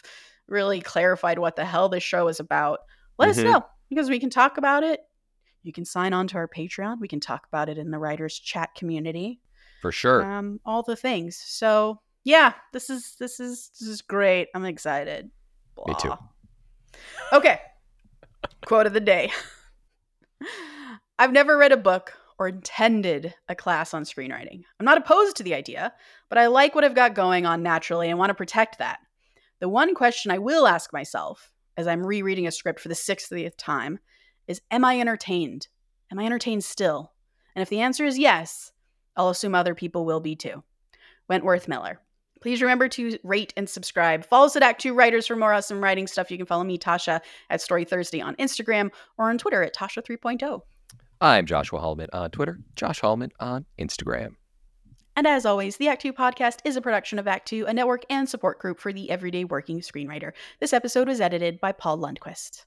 really 0.49 0.81
clarified 0.81 1.39
what 1.39 1.55
the 1.55 1.63
hell 1.63 1.87
this 1.87 2.03
show 2.03 2.27
is 2.27 2.41
about, 2.41 2.79
let 3.17 3.27
Mhm. 3.29 3.31
us 3.31 3.37
know 3.37 3.65
because 3.87 4.09
we 4.09 4.19
can 4.19 4.29
talk 4.29 4.57
about 4.57 4.83
it. 4.83 4.99
You 5.63 5.71
can 5.71 5.85
sign 5.85 6.11
on 6.11 6.27
to 6.27 6.35
our 6.35 6.49
Patreon. 6.49 6.99
We 6.99 7.07
can 7.07 7.21
talk 7.21 7.47
about 7.47 7.69
it 7.69 7.77
in 7.77 7.89
the 7.89 7.99
writers 7.99 8.37
chat 8.37 8.75
community. 8.75 9.39
For 9.81 9.93
sure. 9.93 10.25
Um, 10.25 10.59
all 10.65 10.83
the 10.83 10.97
things. 10.97 11.37
So 11.37 12.01
yeah, 12.23 12.53
this 12.73 12.89
is 12.89 13.15
this 13.19 13.39
is 13.39 13.71
this 13.79 13.87
is 13.87 14.01
great. 14.01 14.49
I'm 14.53 14.65
excited. 14.65 15.29
Me 15.87 15.95
too. 15.99 16.13
Okay. 17.31 17.59
Quote 18.65 18.87
of 18.87 18.93
the 18.93 18.99
day. 18.99 19.31
I've 21.19 21.31
never 21.31 21.57
read 21.57 21.71
a 21.71 21.77
book 21.77 22.13
or 22.37 22.47
attended 22.47 23.33
a 23.47 23.55
class 23.55 23.93
on 23.93 24.03
screenwriting. 24.03 24.63
I'm 24.79 24.85
not 24.85 24.97
opposed 24.97 25.35
to 25.37 25.43
the 25.43 25.53
idea, 25.53 25.93
but 26.29 26.37
I 26.37 26.47
like 26.47 26.73
what 26.73 26.85
I've 26.85 26.95
got 26.95 27.13
going 27.13 27.45
on 27.45 27.63
naturally 27.63 28.09
and 28.09 28.17
want 28.17 28.29
to 28.29 28.35
protect 28.35 28.79
that. 28.79 28.99
The 29.59 29.69
one 29.69 29.93
question 29.93 30.31
I 30.31 30.37
will 30.37 30.65
ask 30.65 30.93
myself 30.93 31.51
as 31.75 31.87
I'm 31.87 32.05
rereading 32.05 32.47
a 32.47 32.51
script 32.51 32.79
for 32.79 32.87
the 32.87 32.95
60th 32.95 33.57
time 33.57 33.99
is 34.47 34.61
Am 34.71 34.85
I 34.85 34.99
entertained? 34.99 35.67
Am 36.11 36.19
I 36.19 36.25
entertained 36.25 36.63
still? 36.63 37.11
And 37.55 37.61
if 37.61 37.69
the 37.69 37.81
answer 37.81 38.05
is 38.05 38.17
yes, 38.17 38.71
I'll 39.15 39.29
assume 39.29 39.53
other 39.53 39.75
people 39.75 40.05
will 40.05 40.21
be 40.21 40.35
too. 40.35 40.63
Wentworth 41.27 41.67
Miller. 41.67 41.99
Please 42.41 42.61
remember 42.61 42.87
to 42.89 43.17
rate 43.23 43.53
and 43.57 43.69
subscribe. 43.69 44.25
Follow 44.25 44.45
us 44.45 44.55
at 44.55 44.63
Act 44.63 44.81
2 44.81 44.93
Writers 44.93 45.27
for 45.27 45.35
more 45.35 45.53
awesome 45.53 45.81
writing 45.81 46.07
stuff. 46.07 46.31
You 46.31 46.37
can 46.37 46.45
follow 46.45 46.63
me, 46.63 46.77
Tasha, 46.77 47.21
at 47.49 47.61
Story 47.61 47.85
Thursday 47.85 48.21
on 48.21 48.35
Instagram 48.35 48.91
or 49.17 49.29
on 49.29 49.37
Twitter 49.37 49.63
at 49.63 49.75
Tasha 49.75 49.99
oh. 49.99 50.01
3.0. 50.01 50.61
I'm 51.21 51.45
Joshua 51.45 51.79
Hallman 51.79 52.07
on 52.13 52.31
Twitter, 52.31 52.59
Josh 52.75 53.01
Hallman 53.01 53.31
on 53.39 53.65
Instagram. 53.77 54.35
And 55.17 55.27
as 55.27 55.45
always, 55.45 55.75
the 55.75 55.89
Act 55.89 56.01
2 56.01 56.13
podcast 56.13 56.59
is 56.63 56.77
a 56.77 56.81
production 56.81 57.19
of 57.19 57.27
Act 57.27 57.47
2, 57.49 57.65
a 57.65 57.73
network 57.73 58.05
and 58.09 58.29
support 58.29 58.57
group 58.59 58.79
for 58.79 58.93
the 58.93 59.11
everyday 59.11 59.43
working 59.43 59.81
screenwriter. 59.81 60.31
This 60.61 60.71
episode 60.71 61.09
was 61.09 61.19
edited 61.19 61.59
by 61.59 61.73
Paul 61.73 61.97
Lundquist. 61.97 62.63